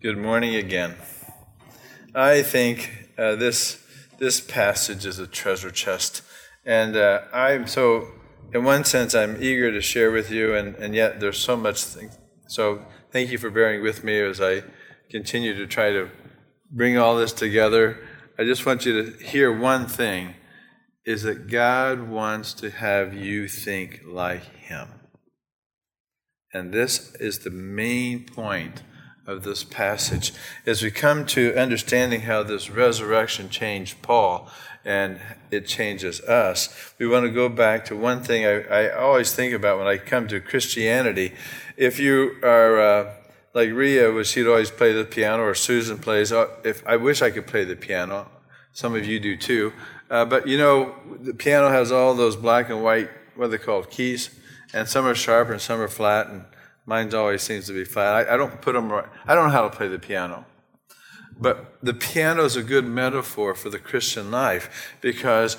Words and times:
Good 0.00 0.16
morning 0.16 0.54
again. 0.54 0.94
I 2.14 2.42
think 2.42 3.08
uh, 3.18 3.34
this 3.34 3.84
this 4.20 4.40
passage 4.40 5.04
is 5.04 5.18
a 5.18 5.26
treasure 5.26 5.72
chest, 5.72 6.22
and 6.64 6.96
uh, 6.96 7.22
I'm 7.32 7.66
so. 7.66 8.06
In 8.54 8.62
one 8.62 8.84
sense, 8.84 9.12
I'm 9.12 9.42
eager 9.42 9.72
to 9.72 9.80
share 9.80 10.12
with 10.12 10.30
you, 10.30 10.54
and, 10.54 10.76
and 10.76 10.94
yet 10.94 11.18
there's 11.18 11.38
so 11.38 11.56
much. 11.56 11.82
Thing. 11.82 12.10
So 12.46 12.86
thank 13.10 13.30
you 13.30 13.38
for 13.38 13.50
bearing 13.50 13.82
with 13.82 14.04
me 14.04 14.20
as 14.20 14.40
I 14.40 14.62
continue 15.10 15.56
to 15.56 15.66
try 15.66 15.90
to 15.90 16.08
bring 16.70 16.96
all 16.96 17.16
this 17.16 17.32
together. 17.32 17.98
I 18.38 18.44
just 18.44 18.64
want 18.64 18.86
you 18.86 19.02
to 19.02 19.24
hear 19.24 19.52
one 19.52 19.88
thing: 19.88 20.34
is 21.04 21.24
that 21.24 21.48
God 21.48 22.08
wants 22.08 22.52
to 22.54 22.70
have 22.70 23.14
you 23.14 23.48
think 23.48 24.02
like 24.06 24.44
Him, 24.58 24.90
and 26.54 26.72
this 26.72 27.16
is 27.16 27.40
the 27.40 27.50
main 27.50 28.26
point 28.26 28.84
of 29.28 29.44
this 29.44 29.62
passage 29.62 30.32
as 30.66 30.82
we 30.82 30.90
come 30.90 31.26
to 31.26 31.54
understanding 31.54 32.22
how 32.22 32.42
this 32.42 32.70
resurrection 32.70 33.50
changed 33.50 34.00
Paul 34.02 34.50
and 34.84 35.20
it 35.50 35.66
changes 35.66 36.20
us. 36.22 36.94
We 36.98 37.06
want 37.06 37.26
to 37.26 37.30
go 37.30 37.50
back 37.50 37.84
to 37.86 37.96
one 37.96 38.22
thing 38.22 38.46
I, 38.46 38.62
I 38.62 38.90
always 38.96 39.34
think 39.34 39.52
about 39.52 39.78
when 39.78 39.86
I 39.86 39.98
come 39.98 40.28
to 40.28 40.40
Christianity. 40.40 41.34
If 41.76 42.00
you 42.00 42.38
are 42.42 42.80
uh, 42.80 43.14
like 43.52 43.70
Ria, 43.70 44.10
was 44.10 44.28
she'd 44.28 44.46
always 44.46 44.70
play 44.70 44.92
the 44.94 45.04
piano, 45.04 45.42
or 45.42 45.54
Susan 45.54 45.98
plays. 45.98 46.32
Uh, 46.32 46.48
if 46.64 46.86
I 46.86 46.96
wish 46.96 47.20
I 47.20 47.30
could 47.30 47.46
play 47.46 47.64
the 47.64 47.76
piano, 47.76 48.28
some 48.72 48.94
of 48.94 49.04
you 49.04 49.20
do 49.20 49.36
too. 49.36 49.74
Uh, 50.10 50.24
but 50.24 50.46
you 50.46 50.56
know, 50.56 50.94
the 51.20 51.34
piano 51.34 51.68
has 51.68 51.92
all 51.92 52.14
those 52.14 52.36
black 52.36 52.70
and 52.70 52.82
white, 52.82 53.10
what 53.36 53.46
are 53.46 53.48
they 53.48 53.58
called, 53.58 53.90
keys, 53.90 54.30
and 54.72 54.88
some 54.88 55.06
are 55.06 55.14
sharp 55.14 55.50
and 55.50 55.60
some 55.60 55.80
are 55.80 55.88
flat, 55.88 56.28
and 56.28 56.44
Mine 56.88 57.14
always 57.14 57.42
seems 57.42 57.66
to 57.66 57.74
be 57.74 57.84
flat. 57.84 58.26
I, 58.26 58.32
I 58.32 58.36
don't 58.38 58.62
put 58.62 58.72
them 58.72 58.90
right. 58.90 59.04
I 59.26 59.34
don't 59.34 59.48
know 59.48 59.52
how 59.52 59.68
to 59.68 59.76
play 59.76 59.88
the 59.88 59.98
piano. 59.98 60.46
But 61.38 61.76
the 61.82 61.92
piano 61.92 62.44
is 62.44 62.56
a 62.56 62.62
good 62.62 62.86
metaphor 62.86 63.54
for 63.54 63.68
the 63.68 63.78
Christian 63.78 64.30
life 64.30 64.96
because 65.02 65.58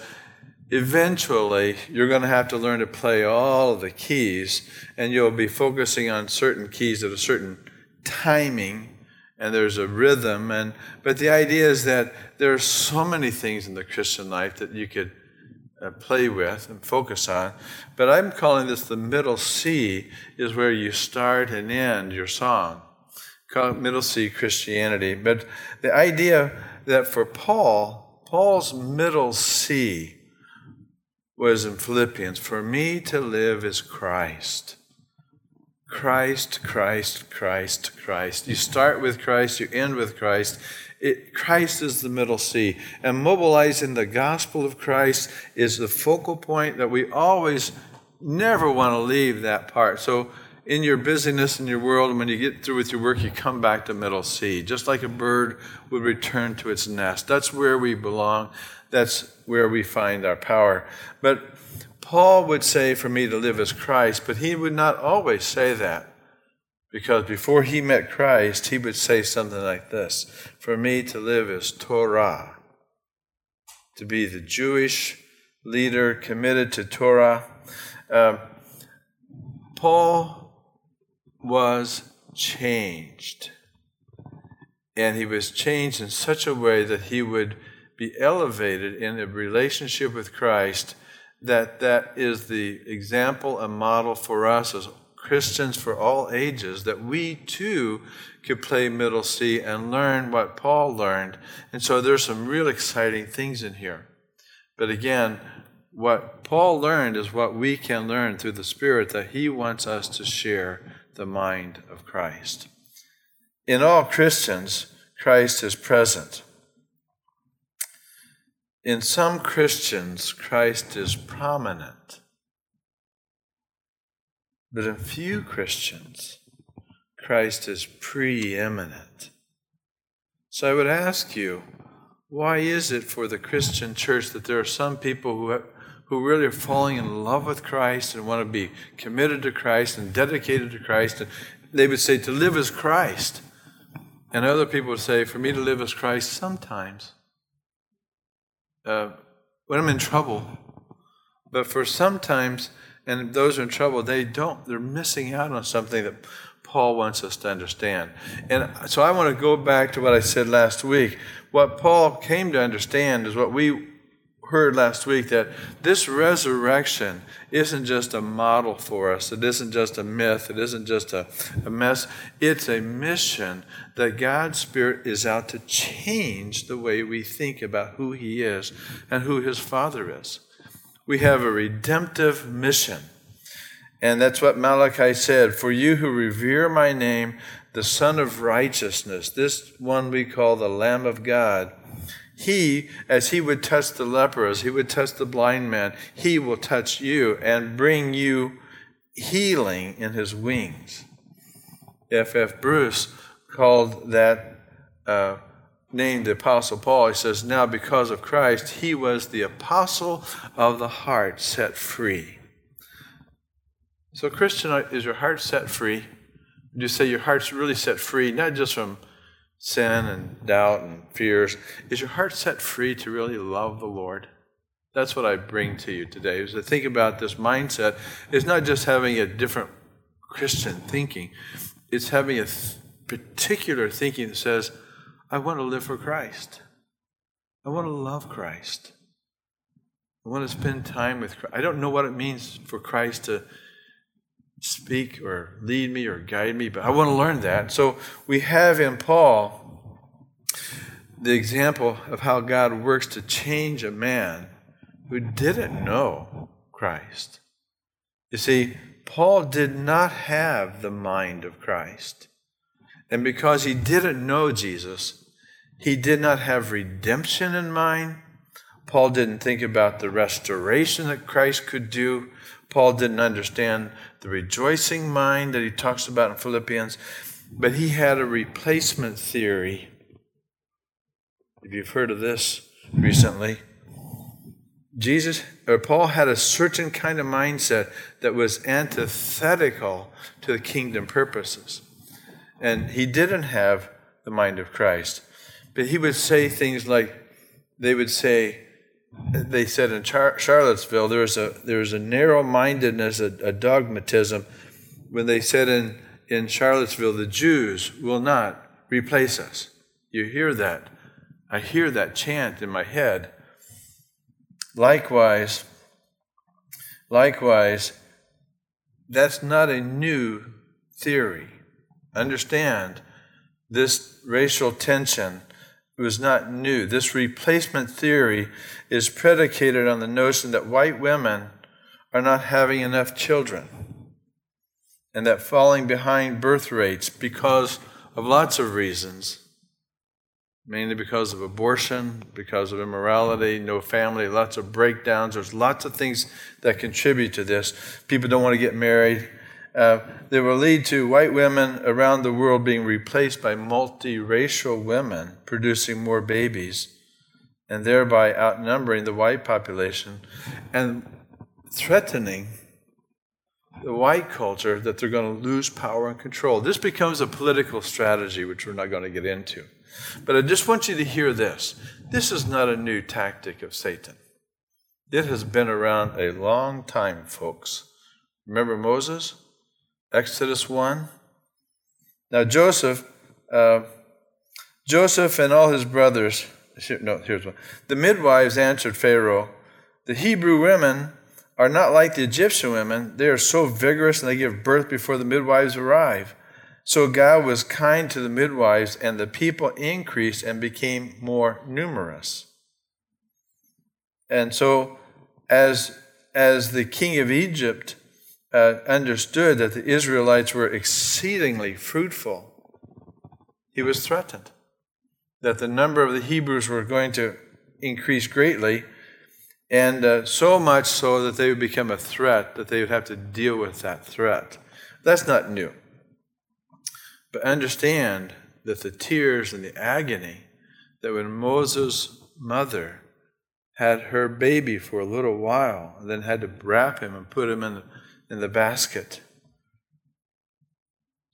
eventually 0.71 1.75
you're 1.87 2.07
going 2.07 2.23
to 2.23 2.27
have 2.27 2.47
to 2.47 2.57
learn 2.57 2.79
to 2.79 2.87
play 2.87 3.23
all 3.23 3.73
of 3.73 3.79
the 3.79 3.91
keys 3.91 4.67
and 4.97 5.13
you'll 5.13 5.29
be 5.29 5.47
focusing 5.47 6.09
on 6.09 6.29
certain 6.29 6.67
keys 6.67 7.03
at 7.03 7.11
a 7.11 7.17
certain 7.17 7.59
timing 8.03 8.97
and 9.37 9.53
there's 9.53 9.77
a 9.77 9.87
rhythm 9.87 10.49
and 10.49 10.73
but 11.03 11.17
the 11.17 11.29
idea 11.29 11.69
is 11.69 11.85
that 11.85 12.11
there 12.39 12.53
are 12.53 12.59
so 12.59 13.05
many 13.05 13.29
things 13.29 13.67
in 13.67 13.75
the 13.75 13.83
Christian 13.83 14.31
life 14.31 14.55
that 14.55 14.71
you 14.71 14.87
could 14.87 15.11
uh, 15.81 15.91
play 15.91 16.29
with 16.29 16.69
and 16.69 16.85
focus 16.85 17.27
on. 17.29 17.53
But 17.95 18.09
I'm 18.09 18.31
calling 18.31 18.67
this 18.67 18.83
the 18.83 18.97
middle 18.97 19.37
C, 19.37 20.09
is 20.37 20.55
where 20.55 20.71
you 20.71 20.91
start 20.91 21.49
and 21.49 21.71
end 21.71 22.13
your 22.13 22.27
song. 22.27 22.81
Call 23.51 23.71
it 23.71 23.81
middle 23.81 24.01
C 24.01 24.29
Christianity. 24.29 25.15
But 25.15 25.45
the 25.81 25.93
idea 25.93 26.51
that 26.85 27.07
for 27.07 27.25
Paul, 27.25 28.23
Paul's 28.25 28.73
middle 28.73 29.33
C 29.33 30.17
was 31.35 31.65
in 31.65 31.77
Philippians 31.77 32.37
for 32.37 32.61
me 32.61 32.99
to 32.99 33.21
live 33.21 33.63
is 33.63 33.81
Christ. 33.81 34.75
Christ, 35.89 36.61
Christ, 36.63 37.29
Christ, 37.31 37.97
Christ. 37.97 38.47
You 38.47 38.55
start 38.55 39.01
with 39.01 39.19
Christ, 39.19 39.59
you 39.59 39.67
end 39.73 39.95
with 39.95 40.15
Christ. 40.15 40.59
It, 40.99 41.33
Christ 41.33 41.81
is 41.81 42.01
the 42.01 42.09
middle 42.09 42.37
C. 42.37 42.77
And 43.01 43.23
mobilizing 43.23 43.95
the 43.95 44.05
gospel 44.05 44.63
of 44.63 44.77
Christ 44.77 45.31
is 45.55 45.77
the 45.77 45.87
focal 45.87 46.37
point 46.37 46.77
that 46.77 46.91
we 46.91 47.09
always 47.11 47.71
never 48.21 48.71
want 48.71 48.93
to 48.93 48.99
leave 48.99 49.41
that 49.41 49.67
part. 49.67 49.99
So, 49.99 50.31
in 50.65 50.83
your 50.83 50.97
busyness 50.97 51.59
in 51.59 51.65
your 51.65 51.79
world, 51.79 52.11
and 52.11 52.19
when 52.19 52.27
you 52.27 52.37
get 52.37 52.63
through 52.63 52.75
with 52.75 52.91
your 52.91 53.01
work, 53.01 53.23
you 53.23 53.31
come 53.31 53.59
back 53.59 53.87
to 53.87 53.93
middle 53.95 54.21
C, 54.21 54.61
just 54.61 54.87
like 54.87 55.01
a 55.01 55.09
bird 55.09 55.57
would 55.89 56.03
return 56.03 56.53
to 56.57 56.69
its 56.69 56.87
nest. 56.87 57.27
That's 57.27 57.51
where 57.51 57.75
we 57.75 57.95
belong. 57.95 58.51
That's 58.91 59.33
where 59.47 59.67
we 59.67 59.81
find 59.81 60.25
our 60.25 60.35
power. 60.35 60.85
But 61.21 61.41
Paul 62.09 62.45
would 62.45 62.63
say, 62.63 62.95
For 62.95 63.07
me 63.07 63.29
to 63.29 63.37
live 63.37 63.59
as 63.59 63.71
Christ, 63.71 64.23
but 64.25 64.37
he 64.37 64.55
would 64.55 64.73
not 64.73 64.97
always 64.97 65.43
say 65.43 65.75
that. 65.75 66.11
Because 66.91 67.25
before 67.25 67.61
he 67.61 67.81
met 67.81 68.09
Christ, 68.09 68.69
he 68.69 68.79
would 68.79 68.95
say 68.95 69.21
something 69.21 69.61
like 69.61 69.91
this 69.91 70.23
For 70.59 70.75
me 70.75 71.03
to 71.03 71.19
live 71.19 71.51
is 71.51 71.71
Torah, 71.71 72.57
to 73.97 74.05
be 74.05 74.25
the 74.25 74.39
Jewish 74.39 75.23
leader 75.63 76.15
committed 76.15 76.71
to 76.71 76.83
Torah. 76.83 77.43
Uh, 78.11 78.37
Paul 79.75 80.51
was 81.43 82.11
changed. 82.33 83.51
And 84.95 85.15
he 85.15 85.27
was 85.27 85.51
changed 85.51 86.01
in 86.01 86.09
such 86.09 86.47
a 86.47 86.55
way 86.55 86.83
that 86.85 87.03
he 87.03 87.21
would 87.21 87.55
be 87.97 88.19
elevated 88.19 88.95
in 88.95 89.19
a 89.19 89.27
relationship 89.27 90.15
with 90.15 90.33
Christ 90.33 90.95
that 91.41 91.79
that 91.79 92.13
is 92.15 92.47
the 92.47 92.81
example 92.85 93.59
and 93.59 93.73
model 93.73 94.15
for 94.15 94.45
us 94.45 94.75
as 94.75 94.89
Christians 95.15 95.77
for 95.77 95.97
all 95.97 96.31
ages, 96.31 96.85
that 96.85 97.03
we 97.03 97.35
too 97.35 98.01
could 98.43 98.61
play 98.61 98.89
middle 98.89 99.23
C 99.23 99.59
and 99.61 99.91
learn 99.91 100.31
what 100.31 100.57
Paul 100.57 100.95
learned. 100.95 101.37
And 101.71 101.83
so 101.83 102.01
there's 102.01 102.23
some 102.23 102.47
real 102.47 102.67
exciting 102.67 103.25
things 103.25 103.61
in 103.61 103.75
here. 103.75 104.07
But 104.77 104.89
again, 104.89 105.39
what 105.91 106.43
Paul 106.43 106.79
learned 106.79 107.17
is 107.17 107.33
what 107.33 107.53
we 107.53 107.75
can 107.75 108.07
learn 108.07 108.37
through 108.37 108.53
the 108.53 108.63
Spirit 108.63 109.09
that 109.09 109.31
he 109.31 109.49
wants 109.49 109.85
us 109.85 110.07
to 110.09 110.25
share 110.25 110.81
the 111.15 111.25
mind 111.25 111.83
of 111.91 112.05
Christ. 112.05 112.69
In 113.67 113.83
all 113.83 114.05
Christians, 114.05 114.93
Christ 115.19 115.63
is 115.63 115.75
present. 115.75 116.43
In 118.83 119.01
some 119.01 119.39
Christians, 119.39 120.31
Christ 120.31 120.95
is 120.95 121.15
prominent. 121.15 122.21
But 124.71 124.85
in 124.85 124.95
few 124.95 125.41
Christians, 125.41 126.39
Christ 127.17 127.67
is 127.67 127.85
preeminent. 127.85 129.31
So 130.49 130.71
I 130.71 130.73
would 130.73 130.87
ask 130.87 131.35
you, 131.35 131.63
why 132.29 132.59
is 132.59 132.91
it 132.91 133.03
for 133.03 133.27
the 133.27 133.37
Christian 133.37 133.93
church 133.95 134.29
that 134.29 134.45
there 134.45 134.59
are 134.59 134.65
some 134.65 134.97
people 134.97 135.35
who, 135.35 135.49
have, 135.49 135.65
who 136.05 136.25
really 136.25 136.45
are 136.45 136.51
falling 136.51 136.97
in 136.97 137.23
love 137.23 137.45
with 137.45 137.63
Christ 137.63 138.15
and 138.15 138.25
want 138.25 138.41
to 138.41 138.51
be 138.51 138.71
committed 138.95 139.41
to 139.41 139.51
Christ 139.51 139.97
and 139.97 140.13
dedicated 140.13 140.71
to 140.71 140.79
Christ? 140.79 141.19
And 141.19 141.29
they 141.73 141.87
would 141.87 141.99
say, 141.99 142.17
to 142.19 142.31
live 142.31 142.55
as 142.55 142.71
Christ. 142.71 143.41
And 144.31 144.45
other 144.45 144.65
people 144.65 144.91
would 144.91 144.99
say, 144.99 145.25
for 145.25 145.39
me 145.39 145.51
to 145.51 145.59
live 145.59 145.81
as 145.81 145.93
Christ 145.93 146.31
sometimes, 146.31 147.13
uh, 148.89 149.11
when 149.67 149.79
I'm 149.79 149.87
in 149.87 149.99
trouble. 149.99 150.45
But 151.51 151.67
for 151.67 151.85
sometimes, 151.85 152.71
and 153.05 153.33
those 153.33 153.59
are 153.59 153.63
in 153.63 153.69
trouble, 153.69 154.01
they 154.01 154.23
don't, 154.23 154.65
they're 154.65 154.79
missing 154.79 155.33
out 155.33 155.51
on 155.51 155.63
something 155.63 156.03
that 156.03 156.25
Paul 156.63 156.95
wants 156.95 157.23
us 157.23 157.35
to 157.37 157.49
understand. 157.49 158.11
And 158.49 158.69
so 158.87 159.01
I 159.01 159.11
want 159.11 159.35
to 159.35 159.39
go 159.39 159.55
back 159.57 159.93
to 159.93 160.01
what 160.01 160.13
I 160.13 160.19
said 160.19 160.47
last 160.47 160.83
week. 160.83 161.17
What 161.51 161.77
Paul 161.77 162.15
came 162.15 162.51
to 162.51 162.61
understand 162.61 163.25
is 163.25 163.35
what 163.35 163.53
we 163.53 163.87
heard 164.49 164.75
last 164.75 165.05
week 165.05 165.29
that 165.29 165.47
this 165.83 166.09
resurrection 166.09 167.21
isn't 167.51 167.85
just 167.85 168.15
a 168.15 168.21
model 168.21 168.75
for 168.75 169.13
us. 169.13 169.31
It 169.31 169.43
isn't 169.43 169.71
just 169.71 169.97
a 169.97 170.03
myth. 170.03 170.49
It 170.49 170.57
isn't 170.57 170.87
just 170.87 171.13
a, 171.13 171.27
a 171.65 171.69
mess. 171.69 172.07
It's 172.41 172.67
a 172.67 172.81
mission 172.81 173.63
that 173.95 174.17
God's 174.17 174.57
Spirit 174.57 175.05
is 175.05 175.25
out 175.25 175.49
to 175.49 175.59
change 175.59 176.67
the 176.67 176.77
way 176.77 177.03
we 177.03 177.21
think 177.21 177.61
about 177.61 177.95
who 177.95 178.11
He 178.11 178.41
is 178.41 178.71
and 179.11 179.23
who 179.23 179.41
His 179.41 179.59
Father 179.59 180.09
is. 180.19 180.39
We 181.05 181.19
have 181.19 181.43
a 181.43 181.51
redemptive 181.51 182.47
mission. 182.47 183.03
And 184.01 184.19
that's 184.19 184.41
what 184.41 184.57
Malachi 184.57 185.13
said 185.13 185.53
For 185.53 185.71
you 185.71 185.97
who 185.97 186.09
revere 186.09 186.69
my 186.69 186.91
name, 186.93 187.37
the 187.73 187.83
Son 187.83 188.17
of 188.17 188.41
Righteousness, 188.41 189.29
this 189.29 189.73
one 189.77 190.09
we 190.09 190.25
call 190.25 190.55
the 190.55 190.69
Lamb 190.69 191.05
of 191.05 191.21
God, 191.21 191.71
he, 192.39 192.89
as 193.09 193.31
he 193.31 193.41
would 193.41 193.61
touch 193.61 193.91
the 193.91 194.05
leper, 194.05 194.45
as 194.45 194.61
he 194.61 194.69
would 194.69 194.87
touch 194.87 195.15
the 195.15 195.25
blind 195.25 195.69
man, 195.69 195.93
he 196.15 196.39
will 196.39 196.55
touch 196.55 197.01
you 197.01 197.37
and 197.41 197.75
bring 197.75 198.13
you 198.13 198.53
healing 199.13 199.93
in 199.97 200.13
his 200.13 200.33
wings. 200.33 201.03
F. 202.09 202.37
F. 202.37 202.61
Bruce 202.61 203.13
called 203.51 204.11
that 204.11 204.55
uh, 205.05 205.35
named 205.91 206.25
the 206.25 206.31
Apostle 206.31 206.77
Paul, 206.77 207.09
he 207.09 207.13
says, 207.13 207.43
Now 207.43 207.65
because 207.65 208.09
of 208.09 208.21
Christ, 208.21 208.69
he 208.75 208.95
was 208.95 209.27
the 209.27 209.41
apostle 209.41 210.23
of 210.55 210.79
the 210.79 210.87
heart 210.87 211.41
set 211.41 211.75
free. 211.75 212.39
So, 214.13 214.29
Christian, 214.29 214.71
is 214.93 215.03
your 215.03 215.15
heart 215.15 215.41
set 215.41 215.69
free? 215.69 216.05
Would 216.73 216.83
you 216.83 216.87
say 216.87 217.05
your 217.05 217.19
heart's 217.19 217.51
really 217.51 217.75
set 217.75 217.99
free, 217.99 218.31
not 218.31 218.53
just 218.53 218.75
from 218.75 218.97
sin 219.59 220.05
and 220.05 220.43
doubt 220.45 220.81
and 220.81 221.03
fears? 221.11 221.57
Is 221.91 221.99
your 221.99 222.09
heart 222.09 222.33
set 222.33 222.61
free 222.61 222.95
to 222.95 223.11
really 223.11 223.37
love 223.37 223.79
the 223.79 223.85
Lord? 223.85 224.27
That's 224.95 225.15
what 225.15 225.25
I 225.25 225.35
bring 225.35 225.77
to 225.77 225.91
you 225.91 226.05
today. 226.05 226.39
Is 226.39 226.53
to 226.53 226.63
think 226.63 226.85
about 226.85 227.19
this 227.19 227.35
mindset. 227.35 227.97
It's 228.31 228.45
not 228.45 228.63
just 228.63 228.85
having 228.85 229.19
a 229.19 229.27
different 229.27 229.69
Christian 230.21 230.75
thinking, 230.75 231.31
it's 231.91 232.09
having 232.09 232.39
a 232.39 232.45
particular 233.07 233.89
thinking 233.89 234.29
that 234.29 234.37
says, 234.37 234.71
I 235.29 235.37
want 235.39 235.59
to 235.59 235.63
live 235.63 235.83
for 235.83 235.97
Christ. 235.97 236.61
I 237.65 237.69
want 237.69 237.85
to 237.85 237.91
love 237.91 238.29
Christ. 238.29 238.93
I 240.25 240.29
want 240.29 240.47
to 240.49 240.55
spend 240.55 240.85
time 240.85 241.19
with 241.19 241.37
Christ. 241.37 241.55
I 241.55 241.61
don't 241.61 241.81
know 241.81 241.89
what 241.89 242.05
it 242.05 242.11
means 242.11 242.59
for 242.65 242.79
Christ 242.79 243.25
to 243.25 243.43
speak 244.59 245.21
or 245.21 245.57
lead 245.61 245.91
me 245.91 246.05
or 246.07 246.19
guide 246.19 246.55
me, 246.55 246.69
but 246.69 246.83
I 246.83 246.89
want 246.89 247.09
to 247.09 247.15
learn 247.15 247.41
that. 247.41 247.71
So 247.71 247.97
we 248.27 248.41
have 248.41 248.79
in 248.79 248.97
Paul 248.97 249.65
the 251.21 251.33
example 251.33 251.97
of 252.07 252.21
how 252.21 252.41
God 252.41 252.81
works 252.81 253.07
to 253.07 253.21
change 253.21 253.83
a 253.83 253.91
man 253.91 254.47
who 255.09 255.19
didn't 255.19 255.83
know 255.83 256.49
Christ. 256.71 257.39
You 258.31 258.37
see, 258.37 258.77
Paul 259.05 259.45
did 259.45 259.75
not 259.75 260.11
have 260.11 260.81
the 260.81 260.91
mind 260.91 261.43
of 261.43 261.59
Christ. 261.59 262.27
And 263.09 263.23
because 263.23 263.63
he 263.63 263.73
didn't 263.73 264.25
know 264.25 264.51
Jesus, 264.51 265.25
he 265.79 265.95
did 265.95 266.21
not 266.21 266.39
have 266.39 266.71
redemption 266.71 267.55
in 267.55 267.71
mind. 267.71 268.17
Paul 268.85 269.09
didn't 269.09 269.39
think 269.39 269.61
about 269.61 269.99
the 269.99 270.09
restoration 270.09 271.07
that 271.07 271.25
Christ 271.25 271.65
could 271.65 271.89
do. 271.89 272.29
Paul 272.69 272.93
didn't 272.93 273.19
understand 273.19 273.91
the 274.21 274.29
rejoicing 274.29 275.09
mind 275.09 275.53
that 275.53 275.61
he 275.61 275.71
talks 275.71 276.07
about 276.07 276.31
in 276.31 276.37
Philippians. 276.37 276.97
But 277.51 277.75
he 277.75 277.89
had 277.89 278.19
a 278.19 278.25
replacement 278.25 279.17
theory. 279.17 279.89
If 281.63 281.73
you've 281.73 281.89
heard 281.89 282.11
of 282.11 282.19
this 282.19 282.69
recently, 282.93 283.57
Jesus 284.97 285.43
or 285.67 285.79
Paul 285.79 286.07
had 286.07 286.27
a 286.27 286.35
certain 286.35 286.91
kind 286.91 287.19
of 287.19 287.25
mindset 287.25 287.91
that 288.21 288.35
was 288.35 288.65
antithetical 288.65 290.11
to 290.41 290.51
the 290.51 290.59
kingdom 290.59 291.07
purposes. 291.07 291.81
And 292.59 292.91
he 292.91 293.05
didn't 293.05 293.43
have 293.43 293.89
the 294.25 294.31
mind 294.31 294.59
of 294.59 294.71
Christ. 294.71 295.21
But 295.73 295.87
he 295.87 295.97
would 295.97 296.15
say 296.15 296.49
things 296.49 296.87
like 296.87 297.15
they 297.79 297.95
would 297.95 298.09
say 298.09 298.67
they 299.11 299.65
said 299.65 299.91
in 299.91 300.03
Char- 300.03 300.39
Charlottesville 300.39 301.07
there 301.07 301.21
was 301.21 301.37
a 301.37 301.55
there 301.63 301.79
was 301.79 301.93
a 301.93 301.99
narrow 301.99 302.43
mindedness, 302.43 303.19
a, 303.19 303.33
a 303.43 303.51
dogmatism 303.51 304.45
when 305.09 305.25
they 305.25 305.41
said 305.41 305.67
in 305.67 305.99
in 306.27 306.47
Charlottesville 306.47 307.13
the 307.13 307.27
Jews 307.27 307.91
will 308.01 308.19
not 308.19 308.65
replace 308.89 309.39
us. 309.39 309.69
You 310.11 310.25
hear 310.25 310.53
that. 310.53 310.89
I 311.51 311.59
hear 311.59 311.89
that 311.91 312.15
chant 312.15 312.61
in 312.61 312.69
my 312.69 312.83
head. 312.83 313.31
Likewise, 314.75 315.63
likewise, 317.09 317.93
that's 319.09 319.41
not 319.41 319.69
a 319.69 319.81
new 319.81 320.45
theory. 320.99 321.47
Understand, 322.15 323.01
this 323.69 324.19
racial 324.25 324.71
tension 324.71 325.41
was 326.01 326.19
not 326.19 326.51
new. 326.51 326.85
This 326.85 327.13
replacement 327.13 327.89
theory 327.89 328.47
is 328.89 329.09
predicated 329.09 329.87
on 329.87 329.99
the 329.99 330.07
notion 330.07 330.51
that 330.51 330.65
white 330.65 330.99
women 330.99 331.49
are 332.13 332.21
not 332.21 332.45
having 332.45 332.81
enough 332.81 333.15
children 333.15 333.67
and 335.13 335.25
that 335.25 335.41
falling 335.41 335.87
behind 335.87 336.41
birth 336.41 336.71
rates 336.71 337.09
because 337.09 337.79
of 338.15 338.25
lots 338.25 338.59
of 338.59 338.73
reasons 338.73 339.39
mainly 340.69 340.93
because 340.93 341.33
of 341.33 341.41
abortion, 341.41 342.23
because 342.35 342.71
of 342.71 342.79
immorality, 342.79 343.57
no 343.57 343.81
family, 343.81 344.27
lots 344.27 344.55
of 344.55 344.71
breakdowns. 344.71 345.33
There's 345.33 345.51
lots 345.51 345.83
of 345.83 345.95
things 345.95 346.31
that 346.61 346.77
contribute 346.77 347.33
to 347.33 347.43
this. 347.43 347.73
People 348.07 348.29
don't 348.29 348.43
want 348.43 348.53
to 348.53 348.59
get 348.59 348.75
married. 348.75 349.27
Uh, 349.79 350.01
they 350.29 350.41
will 350.41 350.57
lead 350.57 350.83
to 350.83 351.07
white 351.07 351.33
women 351.33 351.79
around 351.85 352.21
the 352.21 352.33
world 352.33 352.65
being 352.65 352.83
replaced 352.83 353.41
by 353.41 353.55
multiracial 353.55 354.83
women 354.83 355.37
producing 355.45 356.03
more 356.03 356.19
babies 356.19 356.97
and 357.69 357.85
thereby 357.85 358.35
outnumbering 358.35 359.05
the 359.05 359.13
white 359.13 359.45
population 359.45 360.19
and 360.73 361.09
threatening 361.71 362.47
the 363.81 363.93
white 363.93 364.29
culture 364.29 364.81
that 364.81 364.97
they're 364.97 365.07
going 365.07 365.37
to 365.37 365.41
lose 365.41 365.69
power 365.69 366.09
and 366.09 366.19
control. 366.19 366.59
This 366.59 366.77
becomes 366.77 367.21
a 367.21 367.27
political 367.27 367.81
strategy, 367.81 368.43
which 368.43 368.67
we're 368.67 368.73
not 368.73 368.89
going 368.89 369.03
to 369.03 369.09
get 369.09 369.25
into. 369.25 369.63
But 370.25 370.35
I 370.35 370.41
just 370.41 370.67
want 370.67 370.89
you 370.89 370.95
to 370.97 371.05
hear 371.05 371.31
this. 371.31 371.75
This 372.11 372.33
is 372.33 372.45
not 372.45 372.67
a 372.67 372.75
new 372.75 373.01
tactic 373.01 373.61
of 373.61 373.73
Satan. 373.73 374.17
It 375.09 375.23
has 375.27 375.45
been 375.45 375.69
around 375.69 376.19
a 376.19 376.33
long 376.33 376.83
time, 376.83 377.23
folks. 377.27 377.89
Remember 378.45 378.75
Moses? 378.75 379.35
Exodus 380.11 380.69
1? 380.69 381.07
Now, 382.31 382.43
Joseph, 382.43 383.09
uh, 383.51 383.81
Joseph 384.87 385.39
and 385.39 385.53
all 385.53 385.69
his 385.69 385.85
brothers, 385.85 386.45
no, 387.01 387.19
here's 387.19 387.45
one. 387.45 387.55
The 387.87 387.95
midwives 387.95 388.57
answered 388.57 388.95
Pharaoh, 388.95 389.49
The 390.05 390.13
Hebrew 390.13 390.61
women 390.61 391.09
are 391.57 391.69
not 391.69 391.91
like 391.91 392.15
the 392.15 392.23
Egyptian 392.23 392.71
women. 392.71 393.17
They 393.17 393.27
are 393.27 393.37
so 393.37 393.65
vigorous 393.65 394.21
and 394.21 394.29
they 394.29 394.37
give 394.37 394.63
birth 394.63 394.89
before 394.89 395.17
the 395.17 395.25
midwives 395.25 395.75
arrive. 395.75 396.35
So 396.83 397.07
God 397.07 397.45
was 397.45 397.63
kind 397.63 398.09
to 398.09 398.19
the 398.19 398.29
midwives, 398.29 398.95
and 398.95 399.19
the 399.19 399.27
people 399.27 399.69
increased 399.69 400.41
and 400.43 400.59
became 400.59 401.13
more 401.21 401.61
numerous. 401.67 402.47
And 404.27 404.55
so, 404.55 404.97
as, 405.49 405.99
as 406.33 406.71
the 406.71 406.85
king 406.85 407.19
of 407.19 407.29
Egypt 407.29 407.95
uh, 408.53 408.75
understood 408.87 409.57
that 409.59 409.73
the 409.73 409.85
Israelites 409.85 410.53
were 410.53 410.67
exceedingly 410.67 411.75
fruitful, 411.75 412.53
he 413.71 413.81
was 413.81 414.05
threatened 414.05 414.51
that 415.41 415.59
the 415.59 415.67
number 415.67 416.03
of 416.03 416.13
the 416.13 416.21
Hebrews 416.21 416.67
were 416.67 416.83
going 416.83 417.11
to 417.13 417.37
increase 417.81 418.27
greatly, 418.27 418.83
and 419.71 420.03
uh, 420.03 420.25
so 420.25 420.59
much 420.59 420.85
so 420.87 421.23
that 421.23 421.37
they 421.37 421.49
would 421.49 421.59
become 421.59 421.91
a 421.91 421.97
threat, 421.97 422.55
that 422.55 422.67
they 422.67 422.81
would 422.81 422.89
have 422.89 423.05
to 423.05 423.15
deal 423.15 423.57
with 423.57 423.81
that 423.81 424.05
threat. 424.05 424.57
That's 425.03 425.27
not 425.27 425.49
new. 425.49 425.71
But 427.31 427.43
understand 427.43 428.33
that 428.65 428.81
the 428.81 428.91
tears 428.91 429.53
and 429.53 429.63
the 429.63 429.77
agony 429.77 430.41
that 431.01 431.13
when 431.13 431.31
Moses' 431.31 432.19
mother 432.37 433.01
had 433.75 434.01
her 434.01 434.27
baby 434.27 434.77
for 434.77 434.99
a 434.99 435.05
little 435.05 435.37
while 435.37 435.95
and 435.99 436.09
then 436.09 436.23
had 436.23 436.41
to 436.41 436.51
wrap 436.63 436.99
him 436.99 437.15
and 437.15 437.29
put 437.29 437.49
him 437.49 437.63
in 437.63 437.75
the, 437.75 437.83
in 438.29 438.39
the 438.39 438.49
basket, 438.49 439.21